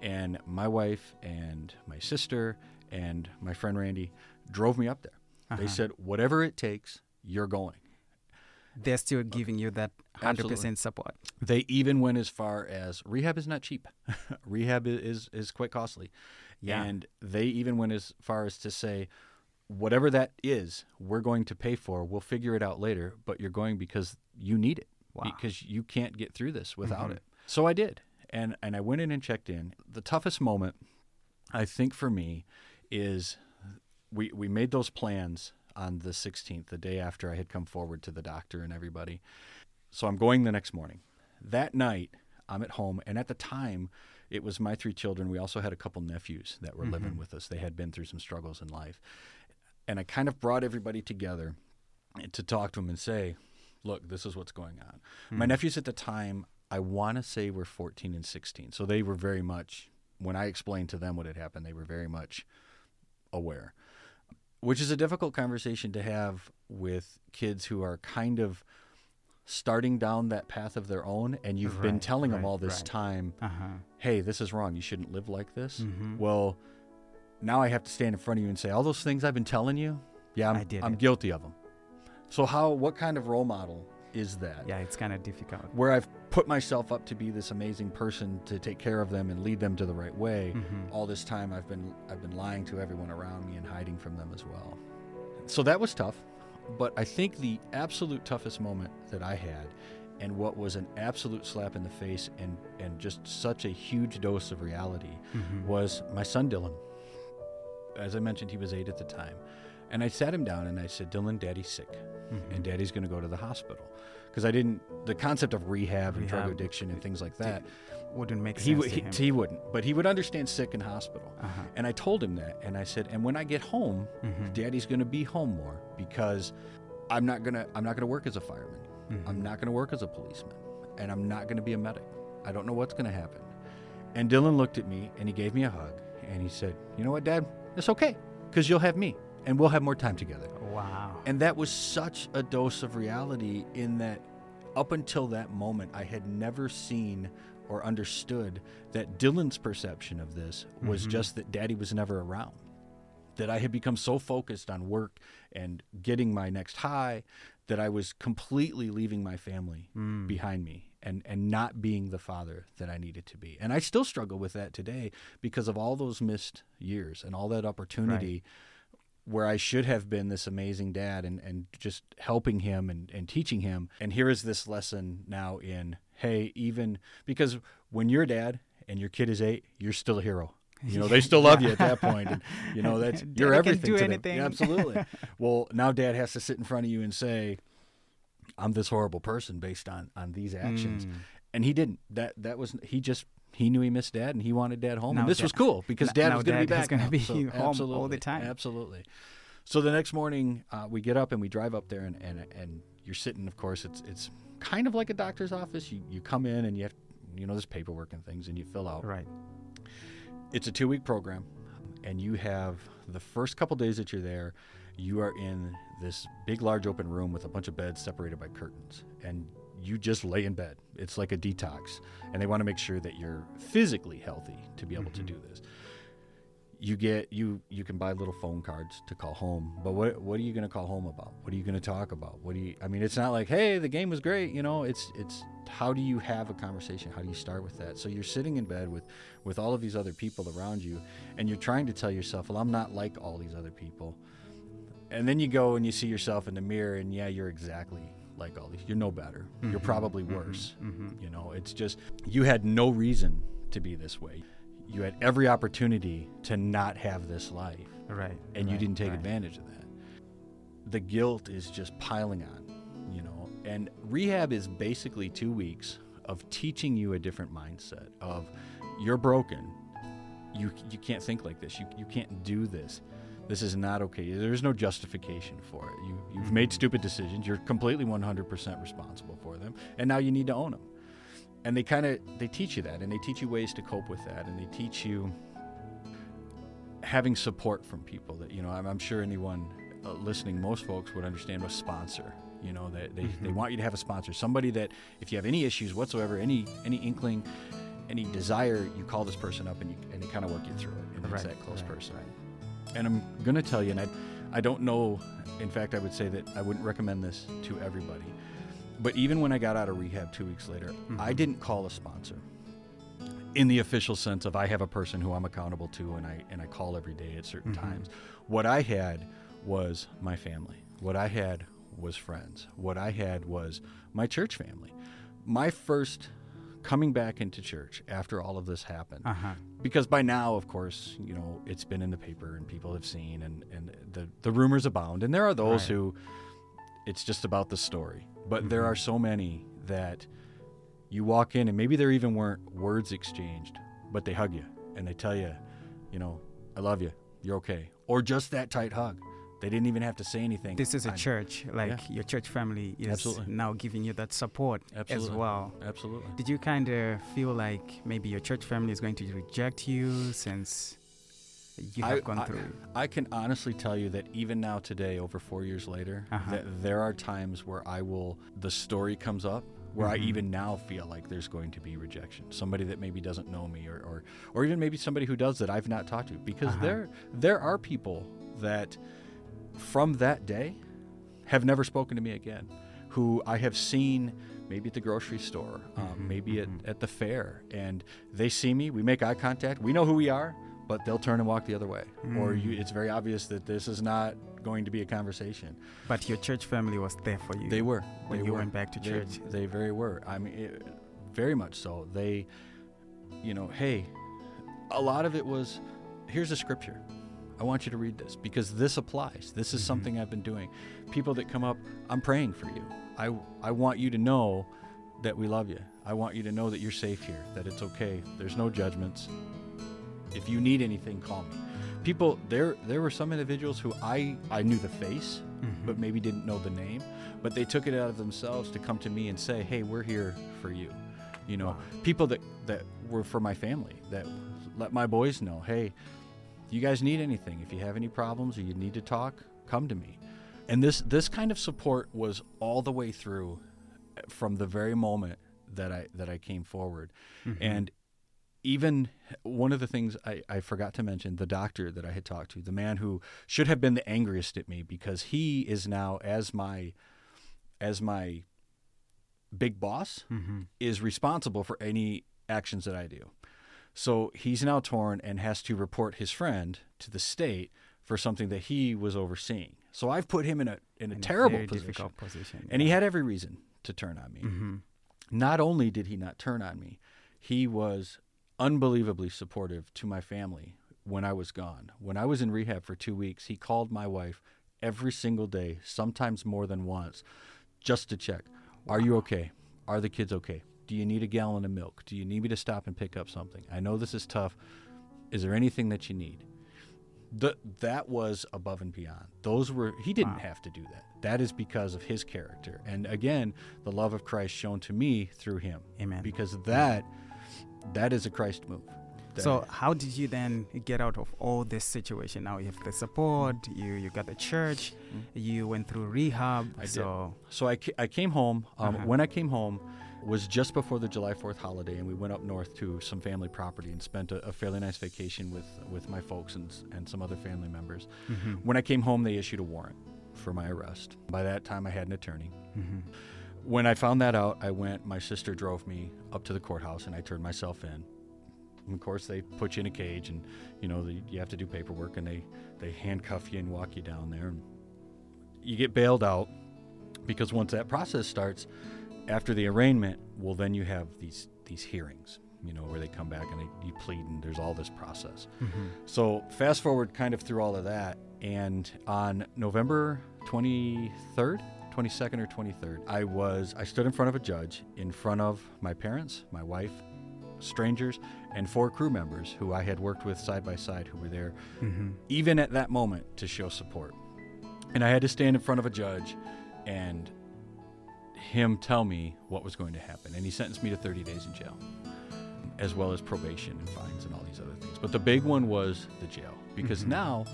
[0.00, 2.56] and my wife and my sister
[2.90, 4.12] and my friend Randy
[4.51, 5.18] drove me up there.
[5.59, 5.74] They Uh-huh.
[5.74, 7.76] said, "Whatever it takes, you're going."
[8.74, 10.76] they're still giving you that 100% Absolutely.
[10.76, 11.14] support.
[11.43, 13.86] They even went as far as rehab is not cheap.
[14.47, 16.11] rehab is is quite costly.
[16.62, 16.82] Yeah.
[16.82, 19.09] And they even went as far as to say
[19.68, 22.03] whatever that is, we're going to pay for.
[22.03, 24.88] We'll figure it out later, but you're going because you need it.
[25.12, 25.24] Wow.
[25.24, 27.16] Because you can't get through this without Mhm.
[27.16, 27.22] it.
[27.47, 28.01] So I did.
[28.30, 29.74] And and I went in and checked in.
[29.86, 30.76] The toughest moment
[31.53, 32.47] I think for me
[32.90, 33.36] is
[34.12, 38.02] we we made those plans on the 16th, the day after I had come forward
[38.02, 39.20] to the doctor and everybody.
[39.90, 41.00] So I'm going the next morning.
[41.40, 42.10] That night,
[42.48, 43.88] I'm at home, and at the time,
[44.30, 45.28] it was my three children.
[45.28, 47.18] We also had a couple nephews that were living mm-hmm.
[47.18, 47.48] with us.
[47.48, 49.00] They had been through some struggles in life.
[49.86, 51.54] And I kind of brought everybody together
[52.32, 53.36] to talk to them and say,
[53.84, 55.00] look, this is what's going on.
[55.30, 55.48] My mm.
[55.48, 58.72] nephews at the time, I want to say were 14 and 16.
[58.72, 61.84] So they were very much, when I explained to them what had happened, they were
[61.84, 62.46] very much
[63.32, 63.74] aware,
[64.62, 68.64] which is a difficult conversation to have with kids who are kind of
[69.44, 71.36] starting down that path of their own.
[71.44, 72.86] And you've been Right, telling them all this right.
[72.86, 73.64] time, Uh huh.
[73.98, 74.74] hey, this is wrong.
[74.76, 75.80] You shouldn't live like this.
[75.80, 76.16] Mhm.
[76.16, 76.56] Well,
[77.40, 79.34] now I have to stand in front of you and say, all those things I've
[79.34, 79.98] been telling you,
[80.36, 81.54] yeah, I'm, I did I'm it." guilty of them.
[82.28, 83.84] So, how, what kind of role model
[84.14, 84.64] is that?
[84.68, 85.62] Yeah, it's kind of difficult.
[85.74, 89.30] Where I've put myself up to be this amazing person to take care of them
[89.30, 90.52] and lead them to the right way.
[90.56, 90.90] Mhm.
[90.90, 94.16] All this time, I've been I've been lying to everyone around me and hiding from
[94.16, 94.76] them as well.
[95.46, 96.16] So that was tough,
[96.78, 99.66] but I think the absolute toughest moment that I had,
[100.20, 104.20] and what was an absolute slap in the face and and just such a huge
[104.20, 105.66] dose of reality, Mhm.
[105.66, 106.72] was my son Dylan.
[107.96, 109.36] As I mentioned, he was eight at the time.
[109.90, 111.92] And I sat him down and I said, Dylan, daddy's sick.
[112.32, 112.54] Mhm.
[112.54, 113.84] And daddy's going to go to the hospital.
[114.32, 117.62] Because I didn't, the concept of rehab, and drug addiction and things like that,
[118.14, 118.66] wouldn't make sense.
[118.66, 119.12] he, to he, him.
[119.12, 119.60] he wouldn't.
[119.72, 121.30] But he would understand sick in hospital.
[121.42, 121.62] uh-huh.
[121.76, 122.56] And I told him that.
[122.62, 124.52] And I said, and when I get home, Mhm.
[124.54, 126.52] daddy's going to be home more because
[127.10, 128.80] I'm not going to, I'm not going to work as a fireman.
[129.10, 129.22] Mhm.
[129.28, 130.56] I'm not going to work as a policeman.
[130.98, 132.04] And I'm not going to be a medic.
[132.44, 133.40] I don't know what's going to happen.
[134.14, 135.92] And Dylan looked at me and he gave me a hug
[136.30, 137.46] and he said, You know what, Dad?
[137.76, 138.16] It's okay
[138.50, 139.16] because you'll have me
[139.47, 140.49] and we'll have more time together.
[140.72, 141.20] Wow.
[141.26, 144.20] And that was such a dose of reality in that
[144.76, 147.28] up until that moment, I had never seen
[147.68, 148.61] or understood
[148.93, 151.11] that Dylan's perception of this was Mhm.
[151.11, 152.53] just that daddy was never around.
[153.36, 155.18] That I had become so focused on work
[155.53, 157.22] and getting my next high
[157.66, 160.26] that I was completely leaving my family Mm.
[160.26, 163.59] behind me and, and not being the father that I needed to be.
[163.61, 167.49] And I still struggle with that today because of all those missed years and all
[167.49, 168.43] that opportunity
[169.24, 173.28] where I should have been this amazing dad and, and just helping him and, and
[173.28, 173.88] teaching him.
[174.00, 177.58] And here is this lesson now in, hey, even because
[177.90, 180.54] when you're dad and your kid is eight, you're still a hero.
[180.84, 182.42] You know, they still love you at that point, and
[182.74, 184.36] you know that's Daddy you're everything to them.
[184.36, 185.04] Yeah, absolutely.
[185.38, 187.58] well, now dad has to sit in front of you and say,
[188.58, 191.12] "I'm this horrible person based on on these actions," Mm.
[191.54, 192.00] and he didn't.
[192.10, 195.14] That that was he just he knew he missed dad and he wanted dad home,
[195.16, 196.88] Now and this dad- was cool because dad was going to be back.
[196.88, 198.42] gonna be So, home all the time.
[198.42, 199.05] Absolutely.
[199.64, 202.44] So the next morning, uh, we get up and we drive up there, and, and
[202.57, 203.46] and you're sitting.
[203.46, 205.92] Of course, it's it's kind of like a doctor's office.
[205.92, 206.94] You you come in and you have
[207.36, 209.05] you know there's paperwork and things, and you fill out.
[209.05, 209.26] Right.
[210.53, 211.44] It's a two week program,
[212.05, 212.78] and you have
[213.09, 214.53] the first couple days that you're there,
[214.96, 218.48] you are in this big, large open room with a bunch of beds separated by
[218.48, 219.46] curtains, and
[219.82, 220.76] you just lay in bed.
[220.96, 222.00] It's like a detox,
[222.32, 225.34] and they want to make sure that you're physically healthy to be able to mm-hmm.
[225.34, 225.62] do this.
[226.80, 230.40] You get you you can buy little phone cards to call home, but what what
[230.40, 231.32] are you going to call home about?
[231.42, 232.40] What are you going to talk about?
[232.42, 232.74] What do you?
[232.82, 234.52] I mean, it's not like hey, the game was great.
[234.52, 237.12] You know, it's it's how do you have a conversation?
[237.12, 237.98] How do you start with that?
[237.98, 239.04] So you're sitting in bed with
[239.44, 241.00] with all of these other people around you,
[241.38, 244.16] and you're trying to tell yourself, well, I'm not like all these other people.
[245.12, 248.12] And then you go and you see yourself in the mirror, and yeah, you're exactly
[248.36, 248.80] like all these.
[248.86, 249.46] You're no better.
[249.62, 249.84] You're mm-hmm.
[249.84, 250.36] probably mm-hmm.
[250.36, 250.74] worse.
[250.82, 251.22] Mm-hmm.
[251.22, 254.42] You know, it's just you had no reason to be this way.
[254.86, 258.36] You had every opportunity to not have this life, Right.
[258.54, 259.16] and you didn't take right.
[259.16, 259.86] advantage of that.
[260.90, 263.48] The guilt is just piling on, you know.
[263.64, 268.50] And rehab is basically two weeks of teaching you a different mindset of
[269.00, 269.72] you're broken.
[270.54, 271.78] You you can't think like this.
[271.78, 273.00] You you can't do this.
[273.53, 274.32] This is not okay.
[274.32, 276.07] There's no justification for it.
[276.07, 277.46] You you've made stupid decisions.
[277.46, 280.80] You're completely 100% responsible for them, and now you need to own them.
[281.62, 284.09] And they kind of they teach you that, and they teach you ways to cope
[284.09, 285.30] with that, and they teach you
[287.03, 289.66] having support from people that you know i'm, I'm sure anyone
[290.07, 292.32] uh, listening most folks would understand a sponsor
[292.62, 295.36] you know that they, they want you to have a sponsor somebody that if you
[295.36, 297.42] have any issues whatsoever any any inkling
[298.09, 300.74] any desire you call this person up and you and they kind of work you
[300.74, 302.16] through it and it's Right, that close right, person
[302.95, 304.09] and i'm going to tell you and I,
[304.53, 305.20] I don't know
[305.61, 308.24] in fact i would say that i wouldn't recommend this to everybody
[309.01, 311.36] but even when I got out of rehab two weeks later, I Mhm.
[311.36, 312.36] didn't call a sponsor
[313.57, 316.45] in the official sense of I have a person who I'm accountable to and I
[316.51, 317.80] and I call every day at certain Mhm.
[317.80, 318.09] times.
[318.47, 319.26] What I had
[319.64, 320.84] was my family.
[321.01, 321.66] What I had
[321.97, 322.68] was friends.
[322.76, 323.80] What I had was
[324.12, 324.93] my church family.
[325.47, 326.28] My first
[326.82, 329.54] coming back into church after all of this happened Uh huh.
[329.82, 333.04] because by now of course you know it's been in the paper and people have
[333.06, 335.88] seen and and the the rumors abound and there are those Right.
[335.90, 336.14] who
[337.06, 338.86] it's just about the story but there Mhm.
[338.92, 340.26] are so many that
[341.08, 343.76] you walk in and maybe there even weren't words exchanged
[344.12, 344.64] but they hug you
[344.96, 345.52] and they tell you
[346.10, 346.40] you know
[346.76, 347.12] i love you
[347.42, 349.18] you're okay or just that tight hug
[349.62, 352.48] they didn't even have to say anything This is a I- church, like your church
[352.48, 353.54] family is Absolutely.
[353.62, 355.28] now giving you that support Absolutely.
[355.30, 355.72] as well.
[355.90, 359.78] absolutely Did you kind of feel like maybe your church family is going to reject
[359.88, 360.96] you since
[361.94, 362.72] you have I- gone I- through?
[362.94, 366.50] I can honestly tell you that even now today, over four years later, Uh-huh.
[366.54, 370.22] that there are times where I will the story comes up where I Mhm.
[370.30, 372.44] even now feel like there's going to be rejection.
[372.50, 374.18] Somebody that maybe doesn't know me or or,
[374.54, 376.34] or even maybe somebody who does that I've not talked to.
[376.52, 376.86] Because Uh-huh.
[376.86, 377.02] there
[377.46, 378.18] there are people
[378.60, 378.96] that
[379.76, 380.74] from that day
[381.46, 382.68] have never spoken to me again.
[383.10, 384.32] Who I have seen
[384.68, 386.80] maybe at the grocery store, um, Mhm, maybe mhm.
[386.82, 388.02] at, at the fair, and
[388.32, 390.54] they see me, we make eye contact, we know who we are,
[390.88, 392.04] but they'll turn and walk the other way.
[392.38, 392.64] Or Mm.
[392.64, 395.76] you, it's very obvious that this is not going to be a conversation.
[396.08, 397.68] But your church family was there for you.
[397.68, 398.02] They were.
[398.28, 398.58] when they you were.
[398.58, 399.40] went back to They- church.
[399.50, 400.22] They, very were.
[400.26, 400.86] I mean, it,
[401.34, 402.08] very much so.
[402.14, 402.46] They,
[403.42, 404.06] you know, hey,
[404.90, 405.80] a lot of it was,
[406.28, 406.98] here's a scripture.
[407.61, 409.53] I want you to read this because this applies.
[409.55, 409.86] This is Mhm.
[409.86, 410.68] something I've been doing.
[411.11, 411.76] People that come up,
[412.11, 412.84] I'm praying for you.
[413.18, 413.30] I,
[413.62, 414.66] I want you to know
[415.22, 415.78] that we love you.
[416.05, 418.22] I want you to know that you're safe here, that it's okay.
[418.38, 419.28] There's no judgments.
[420.34, 421.57] If you need anything, call me.
[422.03, 425.86] People, there, there were some individuals who I, I knew the face, Mhm.
[425.86, 427.03] but maybe didn't know the name,
[427.42, 430.03] but they took it out of themselves to come to me and say, "Hey, we're
[430.03, 430.90] here for you."
[431.46, 431.76] You know, Wow.
[432.03, 434.26] people that that were for my family that
[434.78, 435.92] let my boys know, "Hey,
[436.72, 439.88] you guys need anything, if you have any problems or you need to talk, come
[439.88, 440.18] to me."
[440.68, 443.58] And this this kind of support was all the way through
[444.16, 445.38] uh, from the very moment
[445.74, 447.12] that I that I came forward.
[447.44, 447.56] Mhm.
[447.60, 447.90] And
[448.64, 449.08] even
[449.42, 452.52] one of the things I, I forgot to mention, the doctor that I had talked
[452.52, 456.18] to, the man who should have been the angriest at me because he is now
[456.18, 456.92] as my
[457.80, 458.44] as my
[459.56, 460.66] big boss Mhm.
[460.78, 463.30] is responsible for any actions that I do.
[463.95, 467.70] So he's now torn and has to report his friend to the state
[468.03, 469.76] for something that he was overseeing.
[469.93, 471.88] So I've put him in a in a In terrible very position.
[471.88, 472.68] difficult position.
[472.70, 474.76] And he had every reason to turn on me hmm
[475.30, 476.99] not only did he not turn on me,
[477.40, 478.18] he was
[478.59, 480.74] unbelievably supportive to my family
[481.05, 481.90] when I was gone.
[481.99, 484.43] When I was in rehab for two weeks, he called my wife
[484.82, 487.24] every single day, sometimes more than once,
[487.80, 488.45] just to check
[488.88, 489.53] Are you okay?
[489.88, 490.62] Are the kids okay?
[490.86, 492.02] Do you need a gallon of milk?
[492.06, 493.64] Do you need me to stop and pick up something?
[493.72, 494.56] I know this is tough.
[495.30, 496.44] Is there anything that you need?
[497.34, 499.26] The, that was above and beyond.
[499.42, 500.40] Those were he didn't Wow.
[500.40, 501.04] have to do that.
[501.22, 503.54] That is because of his character, and again,
[503.84, 505.80] the love of Christ shown to me through him.
[506.00, 506.22] Amen.
[506.22, 507.04] Because that
[507.94, 508.82] that is a Christ move.
[509.34, 512.44] That- So how did you then get out of all this situation?
[512.44, 515.22] Now you have the support, you you got the church, Mm.
[515.34, 516.66] you went through rehab.
[516.76, 516.90] I did.
[516.90, 518.66] so So I, ca- I came home.
[518.78, 519.06] Um, Uh-huh.
[519.06, 519.80] When I came home
[520.24, 523.48] was just before the July 4th holiday, and we went up north to some family
[523.48, 527.22] property and spent a, a fairly nice vacation with, with my folks and, and some
[527.22, 528.08] other family members.
[528.28, 528.60] Mhm.
[528.64, 529.96] When I came home, they issued a warrant
[530.34, 531.16] for my arrest.
[531.30, 532.50] By that time, I had an attorney.
[532.78, 533.02] Mhm.
[533.64, 537.06] When I found that out, I went, my sister drove me up to the courthouse,
[537.06, 538.04] and I turned myself in.
[538.86, 540.42] And of course, they put you in a cage, and
[540.80, 542.44] you know the, you have to do paperwork, and they
[542.80, 544.48] they handcuff you and walk you down there.
[544.48, 544.60] And
[545.62, 546.48] you get bailed out
[547.26, 548.66] because once that process starts,
[549.28, 553.28] after the arraignment, well, then you have these these hearings, you know, where they come
[553.28, 555.46] back and they, you plead, and there's all this process.
[555.60, 555.88] Mhm.
[556.06, 561.62] So fast forward kind of through all of that, and on November 23rd,
[561.92, 565.62] 22nd or 23rd, I was I stood in front of a judge in front of
[565.80, 566.92] my parents, my wife,
[567.58, 568.18] strangers,
[568.54, 571.54] and four crew members who I had worked with side by side who were there
[571.80, 572.14] Mhm.
[572.28, 574.14] even at that moment to show support.
[574.94, 576.36] And I had to stand in front of a judge
[576.86, 577.30] and
[578.43, 580.34] him tell me what was going to happen.
[580.34, 581.76] And he sentenced me to 30 days in jail,
[582.78, 584.99] as well as probation and fines and all these other things.
[585.01, 587.09] But the big one was the jail, because Mhm.
[587.09, 587.45] now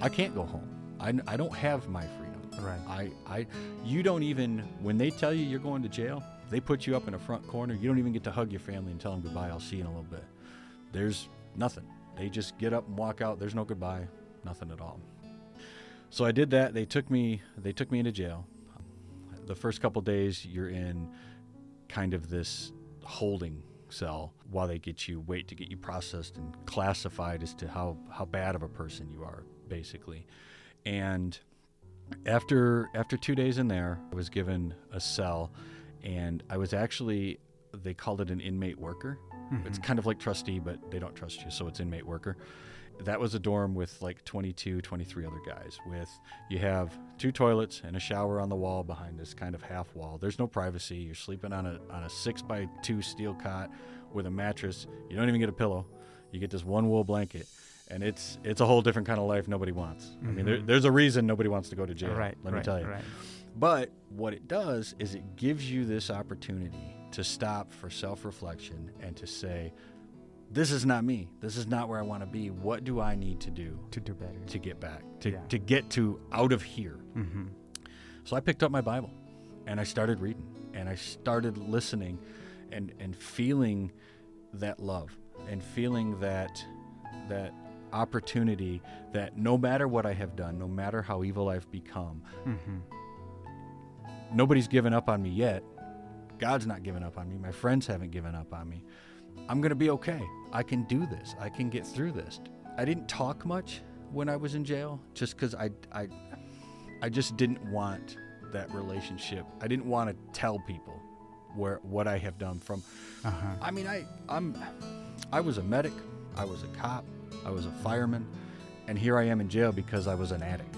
[0.00, 0.68] I can't go home.
[1.00, 2.24] I, I don't have my freedom.
[2.60, 2.80] Right.
[2.88, 3.46] I, I,
[3.84, 7.06] you don't even, when they tell you you're going to jail, they put you up
[7.06, 7.74] in a front corner.
[7.74, 9.48] You don't even get to hug your family and tell them goodbye.
[9.48, 10.24] I'll see you in a little bit.
[10.92, 11.84] There's nothing.
[12.16, 13.38] They just get up and walk out.
[13.38, 14.08] There's no goodbye,
[14.44, 14.98] nothing at all.
[16.10, 16.74] So I did that.
[16.74, 17.42] They took me.
[17.56, 18.46] They took me into jail.
[19.48, 21.08] The first couple days you're in
[21.88, 22.72] kind of this
[23.02, 27.66] holding cell while they get you wait to get you processed and classified as to
[27.66, 30.26] how how bad of a person you are basically.
[30.86, 31.36] And
[32.26, 35.52] after after two days in there i was given a cell
[36.02, 37.38] and i was actually
[37.82, 39.18] they called it an inmate worker.
[39.64, 39.82] It's mm-hmm.
[39.82, 42.36] kind of like trustee but they don't trust you so it's inmate worker
[43.04, 46.08] that was a dorm with like 22 23 other guys with
[46.50, 49.94] you have two toilets and a shower on the wall behind this kind of half
[49.94, 53.70] wall there's no privacy you're sleeping on a on a six by two steel cot
[54.12, 55.86] with a mattress you don't even get a pillow
[56.32, 57.46] you get this one wool blanket
[57.88, 60.66] and it's it's a whole different kind of life nobody wants i mean there, Mhm.
[60.66, 62.36] there's a reason nobody wants to go to jail right.
[62.42, 63.04] let me tell you Right.
[63.56, 68.90] but what it does is it gives you this opportunity to stop for self reflection
[69.00, 69.72] and to say,
[70.50, 71.28] this is not me.
[71.40, 72.50] This is not where I want to be.
[72.50, 74.38] What do I need to do To do better.
[74.46, 75.40] to get back, to, Yeah.
[75.48, 76.96] to get to out of here?
[77.16, 77.44] Mm-hmm.
[78.24, 79.10] So I picked up my Bible
[79.66, 82.18] and I started reading and I started listening
[82.72, 83.90] and, and feeling
[84.54, 85.16] that love
[85.48, 86.64] and feeling that
[87.28, 87.52] that
[87.92, 88.80] opportunity
[89.12, 92.78] that no matter what I have done, no matter how evil I've become, Mm-hmm.
[94.32, 95.62] nobody's given up on me yet.
[96.38, 97.36] God's not given up on me.
[97.36, 98.84] My friends haven't given up on me.
[99.48, 100.22] I'm going to be okay.
[100.52, 101.34] I can do this.
[101.38, 102.40] I can get through this.
[102.76, 103.82] I didn't talk much
[104.12, 106.08] when I was in jail just cuz I I
[107.02, 108.16] I just didn't want
[108.52, 109.44] that relationship.
[109.60, 111.00] I didn't want to tell people
[111.54, 112.82] where what I have done from
[113.24, 113.46] Uh-huh.
[113.60, 114.56] I mean, I I'm
[115.32, 115.92] I was a medic,
[116.36, 117.04] I was a cop,
[117.44, 118.26] I was a fireman,
[118.86, 120.76] and here I am in jail because I was an addict.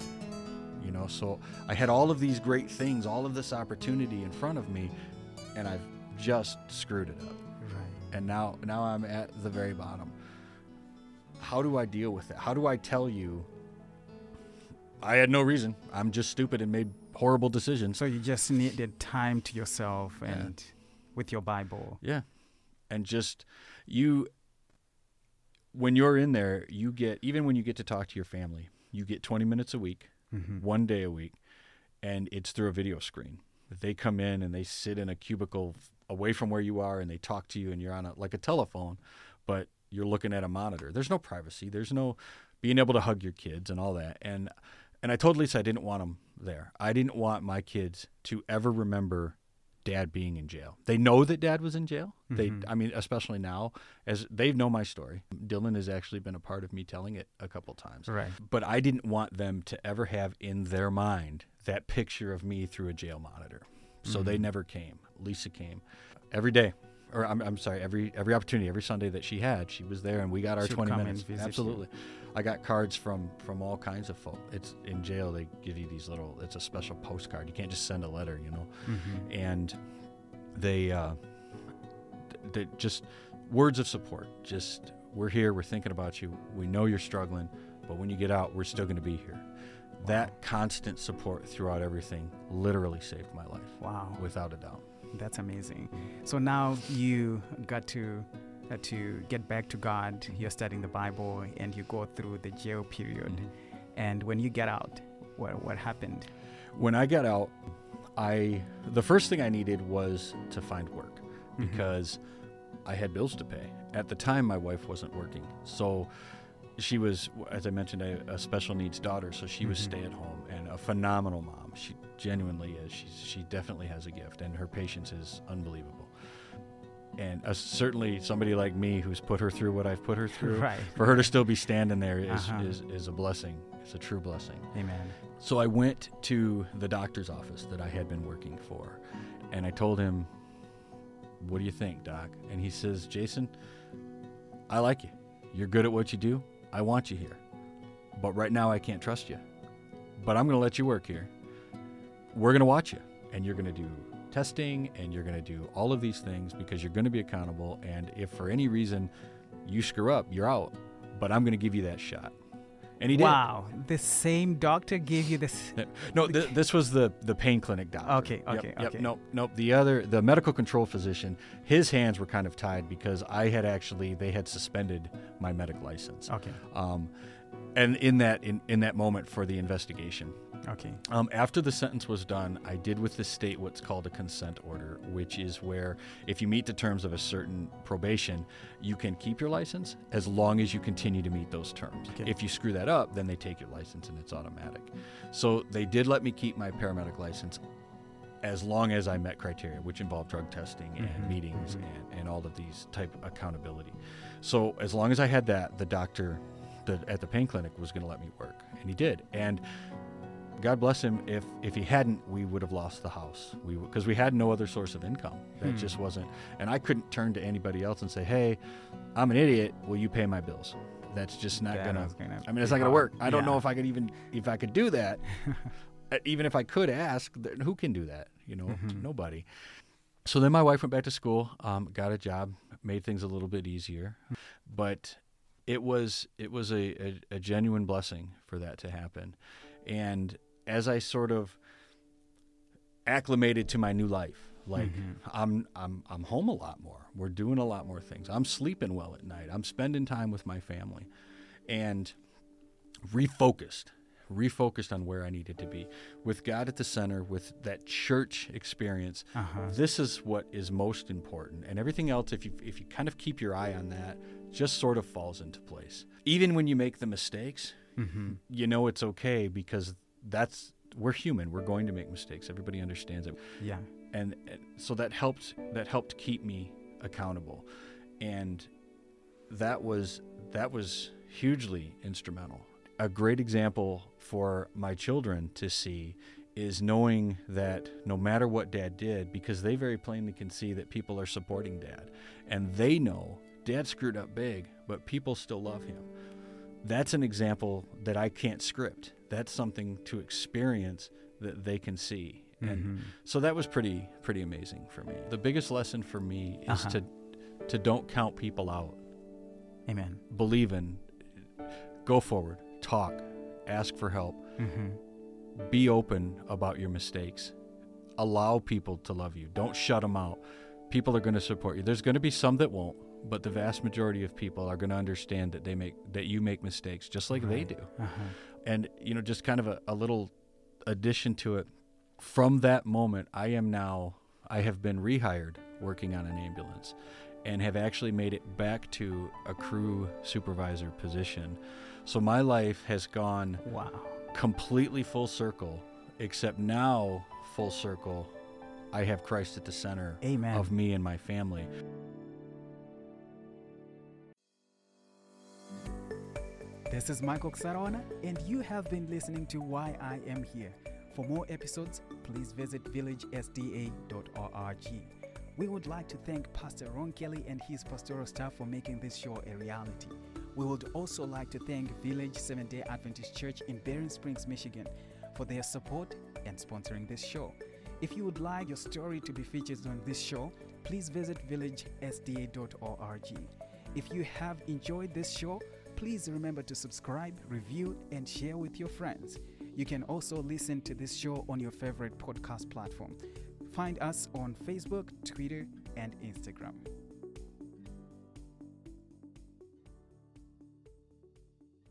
[0.83, 1.39] You know, so
[1.69, 4.89] I had all of these great things, all of this opportunity in front of me,
[5.55, 5.85] and I've
[6.17, 7.35] just screwed it up.
[8.13, 10.11] And now now I'm at the very bottom.
[11.39, 12.37] How do I deal with it?
[12.37, 13.45] How do I tell you
[15.03, 15.75] I had no reason.
[15.91, 17.97] I'm just stupid and made horrible decisions.
[17.97, 20.27] So you just needed time to yourself Yeah.
[20.33, 20.63] and
[21.15, 21.97] with your Bible.
[22.01, 22.21] Yeah.
[22.91, 23.43] And just
[23.87, 24.27] you
[25.73, 28.69] when you're in there, you get even when you get to talk to your family,
[28.91, 30.61] you get 20 minutes a week, Mm-hmm.
[30.61, 31.33] one day a week,
[32.01, 33.39] and it's through a video screen.
[33.81, 35.75] They come in and they sit in a cubicle
[36.11, 38.33] away from where you are and they talk to you and you're on a like
[38.33, 38.97] a telephone,
[39.47, 40.91] but you're looking at a monitor.
[40.91, 41.69] There's no privacy.
[41.69, 42.17] There's no
[42.61, 44.17] being able to hug your kids and all that.
[44.21, 44.49] And
[45.01, 46.71] and I told Lisa I didn't want them there.
[46.79, 49.35] I didn't want my kids to ever remember
[49.83, 50.77] dad being in jail.
[50.85, 52.13] They know that dad was in jail.
[52.29, 52.65] They Mhm.
[52.67, 53.71] I mean especially now
[54.05, 55.23] as they know my story.
[55.33, 58.31] Dylan has actually been a part of me telling it a couple times Right.
[58.49, 62.65] but I didn't want them to ever have in their mind that picture of me
[62.67, 63.61] through a jail monitor.
[64.03, 64.41] So they Mhm.
[64.41, 64.99] never came.
[65.19, 65.81] Lisa came
[66.31, 66.73] every day,
[67.13, 70.19] or I'm, I'm sorry, every every opportunity, every Sunday that she had, she was there,
[70.21, 71.25] and we got our She'd 20 minutes.
[71.27, 71.35] you.
[71.37, 71.87] Absolutely.
[72.35, 74.39] I got cards from from all kinds of folk.
[74.51, 75.31] It's in jail.
[75.31, 76.39] They give you these little.
[76.41, 77.47] It's a special postcard.
[77.47, 79.31] You can't just send a letter, you know Mm-hmm.
[79.31, 79.77] and
[80.57, 81.13] they uh,
[82.53, 83.03] they just
[83.51, 84.27] words of support.
[84.43, 86.35] Just we're here, we're thinking about you.
[86.55, 87.49] We know you're struggling,
[87.87, 89.39] but when you get out, we're still going to be here.
[90.05, 94.17] That constant support throughout everything literally saved my life, Wow.
[94.21, 94.81] without a doubt.
[95.15, 95.89] That's amazing.
[96.23, 98.23] So now you got to
[98.71, 100.25] uh, to get back to God.
[100.39, 103.33] You're studying the Bible and you go through the jail period.
[103.97, 105.01] And when you get out,
[105.37, 106.25] what what happened?
[106.77, 107.49] When I got out,
[108.17, 108.61] I
[108.93, 111.19] the first thing I needed was to find work
[111.59, 111.69] Mhm.
[111.71, 112.19] because
[112.85, 113.69] I had bills to pay.
[113.93, 116.07] At the time, my wife wasn't working, so
[116.77, 119.31] she was, as I mentioned, a, a special needs daughter.
[119.31, 119.83] So she was Mhm.
[119.83, 121.71] stay at home and a phenomenal mom.
[121.75, 122.91] She genuinely is.
[122.91, 126.07] She's, she definitely has a gift, and her patience is unbelievable.
[127.17, 130.59] And uh, certainly, somebody like me who's put her through what I've put her through,
[130.61, 130.79] right.
[130.95, 132.63] for her to still be standing there is, Uh-huh.
[132.63, 133.57] is, is a blessing.
[133.81, 134.59] It's a true blessing.
[134.77, 135.09] Amen.
[135.39, 138.99] So I went to the doctor's office that I had been working for,
[139.51, 140.25] and I told him,
[141.49, 143.49] "What do you think, doc?" And he says, "Jason,
[144.69, 145.09] I like you.
[145.53, 146.41] You're good at what you do.
[146.73, 147.37] I want you here.
[148.21, 149.37] But right now I can't trust you.
[150.25, 151.27] But I'm going to let you work here.
[152.35, 152.99] We're going to watch you,
[153.33, 153.89] and you're going to do
[154.31, 157.19] testing, and you're going to do all of these things because you're going to be
[157.19, 157.79] accountable.
[157.83, 159.09] And if for any reason
[159.67, 160.73] you screw up, you're out.
[161.19, 162.31] But I'm going to give you that shot."
[163.01, 163.23] And he did.
[163.23, 163.65] wow.
[163.87, 165.73] The same doctor gave you this.
[166.13, 168.11] No, th- this was the the pain clinic doctor.
[168.13, 168.99] Okay, Yep, okay, yep, okay.
[168.99, 169.51] Nope, nope.
[169.55, 173.65] The other, the medical control physician, his hands were kind of tied because I had
[173.65, 176.29] actually they had suspended my medic license.
[176.29, 176.51] Okay.
[176.75, 177.09] Um,
[177.75, 180.31] and in that in, in that moment for the investigation,
[180.67, 180.93] Okay.
[181.09, 184.59] um, after the sentence was done, I did with the state what's called a consent
[184.63, 185.97] order, which is where
[186.27, 188.45] if you meet the terms of a certain probation,
[188.81, 192.09] you can keep your license as long as you continue to meet those terms.
[192.09, 192.29] Okay.
[192.29, 194.81] If you screw that up, then they take your license and it's automatic.
[195.31, 197.59] So they did let me keep my paramedic license
[198.43, 201.83] as long as I met criteria, which involved drug testing and Mhm, meetings mhm.
[202.11, 203.93] and, and all of these type of accountability.
[204.41, 206.39] So as long as I had that, the doctor
[206.85, 209.21] the, at the pain clinic was going to let me work, and he did.
[209.33, 209.61] And
[210.61, 211.21] God bless him.
[211.27, 213.55] If if he hadn't, we would have lost the house.
[213.65, 215.37] We because we had no other source of income.
[215.59, 215.77] That Hmm.
[215.77, 216.27] just wasn't.
[216.59, 218.57] And I couldn't turn to anybody else and say, "Hey,
[219.15, 219.73] I'm an idiot.
[219.87, 220.75] Will you pay my bills?"
[221.15, 222.07] That's just not That gonna.
[222.17, 223.11] gonna I mean, it's not gonna work.
[223.19, 225.19] I don't know if I could even if I could do that.
[226.13, 227.31] Uh, even if I could ask,
[227.63, 228.27] who can do that?
[228.45, 229.01] You know, Mhm.
[229.01, 229.45] nobody.
[230.25, 232.53] So then my wife went back to school, um, got a job,
[232.83, 234.17] made things a little bit easier,
[234.75, 235.17] but
[235.67, 239.35] it was it was a, a, a genuine blessing for that to happen,
[239.87, 240.37] and
[240.67, 241.57] as I sort of
[243.07, 245.15] acclimated to my new life, like Mhm.
[245.33, 247.07] I'm I'm I'm home a lot more.
[247.15, 248.29] We're doing a lot more things.
[248.29, 249.47] I'm sleeping well at night.
[249.51, 251.07] I'm spending time with my family,
[251.67, 252.13] and
[253.13, 253.85] refocused
[254.31, 255.85] refocused on where I needed to be
[256.23, 259.71] with God at the center with that church experience Uh-huh.
[259.71, 263.17] this is what is most important and everything else if you if you kind of
[263.17, 264.17] keep your eye on that
[264.49, 268.33] just sort of falls into place even when you make the mistakes Mm-hmm.
[268.47, 269.95] you know it's okay because
[270.29, 271.51] that's we're human.
[271.51, 272.49] We're going to make mistakes.
[272.49, 273.37] Everybody understands it.
[273.61, 273.77] Yeah.
[274.13, 277.65] and, and so that helped that helped keep me accountable.
[278.19, 278.65] And
[279.51, 282.61] that was that was hugely instrumental.
[282.99, 286.15] A great example for my children to see
[286.55, 290.89] is knowing that no matter what dad did because they very plainly can see that
[290.89, 292.11] people are supporting dad.
[292.47, 296.03] And they know dad screwed up big but people still love him
[296.85, 301.09] that's an example that I can't script that's something to experience
[301.39, 302.99] that they can see and Mhm.
[303.23, 305.13] so that was pretty pretty amazing for me.
[305.29, 306.89] The biggest lesson for me is Uh-huh.
[306.89, 307.03] to
[307.67, 308.95] to don't count people out.
[309.89, 310.19] Amen.
[310.35, 310.97] Believe in
[312.05, 313.13] go forward, talk,
[313.67, 315.69] ask for help, Mm-hmm.
[315.69, 317.53] be open about your mistakes.
[318.17, 319.47] Allow people to love you.
[319.53, 320.39] Don't shut them out.
[320.89, 321.83] People are going to support you.
[321.83, 322.97] There's going to be some that won't,
[323.29, 326.41] but the vast majority of people are going to understand that they make that you
[326.41, 327.75] make mistakes just like they do.
[327.99, 328.07] Uh-huh.
[328.65, 330.31] and you know just kind of a, a little
[330.87, 331.67] addition to it
[332.19, 334.15] from that moment i am now
[334.47, 336.95] i have been rehired working on an ambulance
[337.45, 341.57] and have actually made it back to a crew supervisor position
[342.05, 343.91] so my life has gone Wow.
[344.35, 345.79] completely full circle
[346.19, 348.27] except now full circle
[348.93, 350.55] i have christ at the center Amen.
[350.57, 351.65] of me and my family
[356.91, 360.73] This is Michael Xarawana, and you have been listening to Why I Am Here.
[361.15, 363.93] For more episodes, please visit villagesda.org.
[365.55, 369.15] We would like to thank Pastor Ron Kelly and his pastoral staff for making this
[369.15, 370.09] show a reality.
[370.57, 374.85] We would also like to thank Village Seventh day Adventist Church in Berrien Springs, Michigan,
[375.33, 377.53] for their support and sponsoring this show.
[378.01, 380.51] If you would like your story to be featured on this show,
[380.83, 383.37] please visit villagesda.org.
[383.95, 385.61] If you have enjoyed this show,
[385.95, 389.39] please remember to subscribe, review, and share with your friends.
[389.75, 393.15] You can also listen to this show on your favorite podcast platform.
[393.73, 395.65] Find us on Facebook, Twitter,
[395.95, 396.73] and Instagram.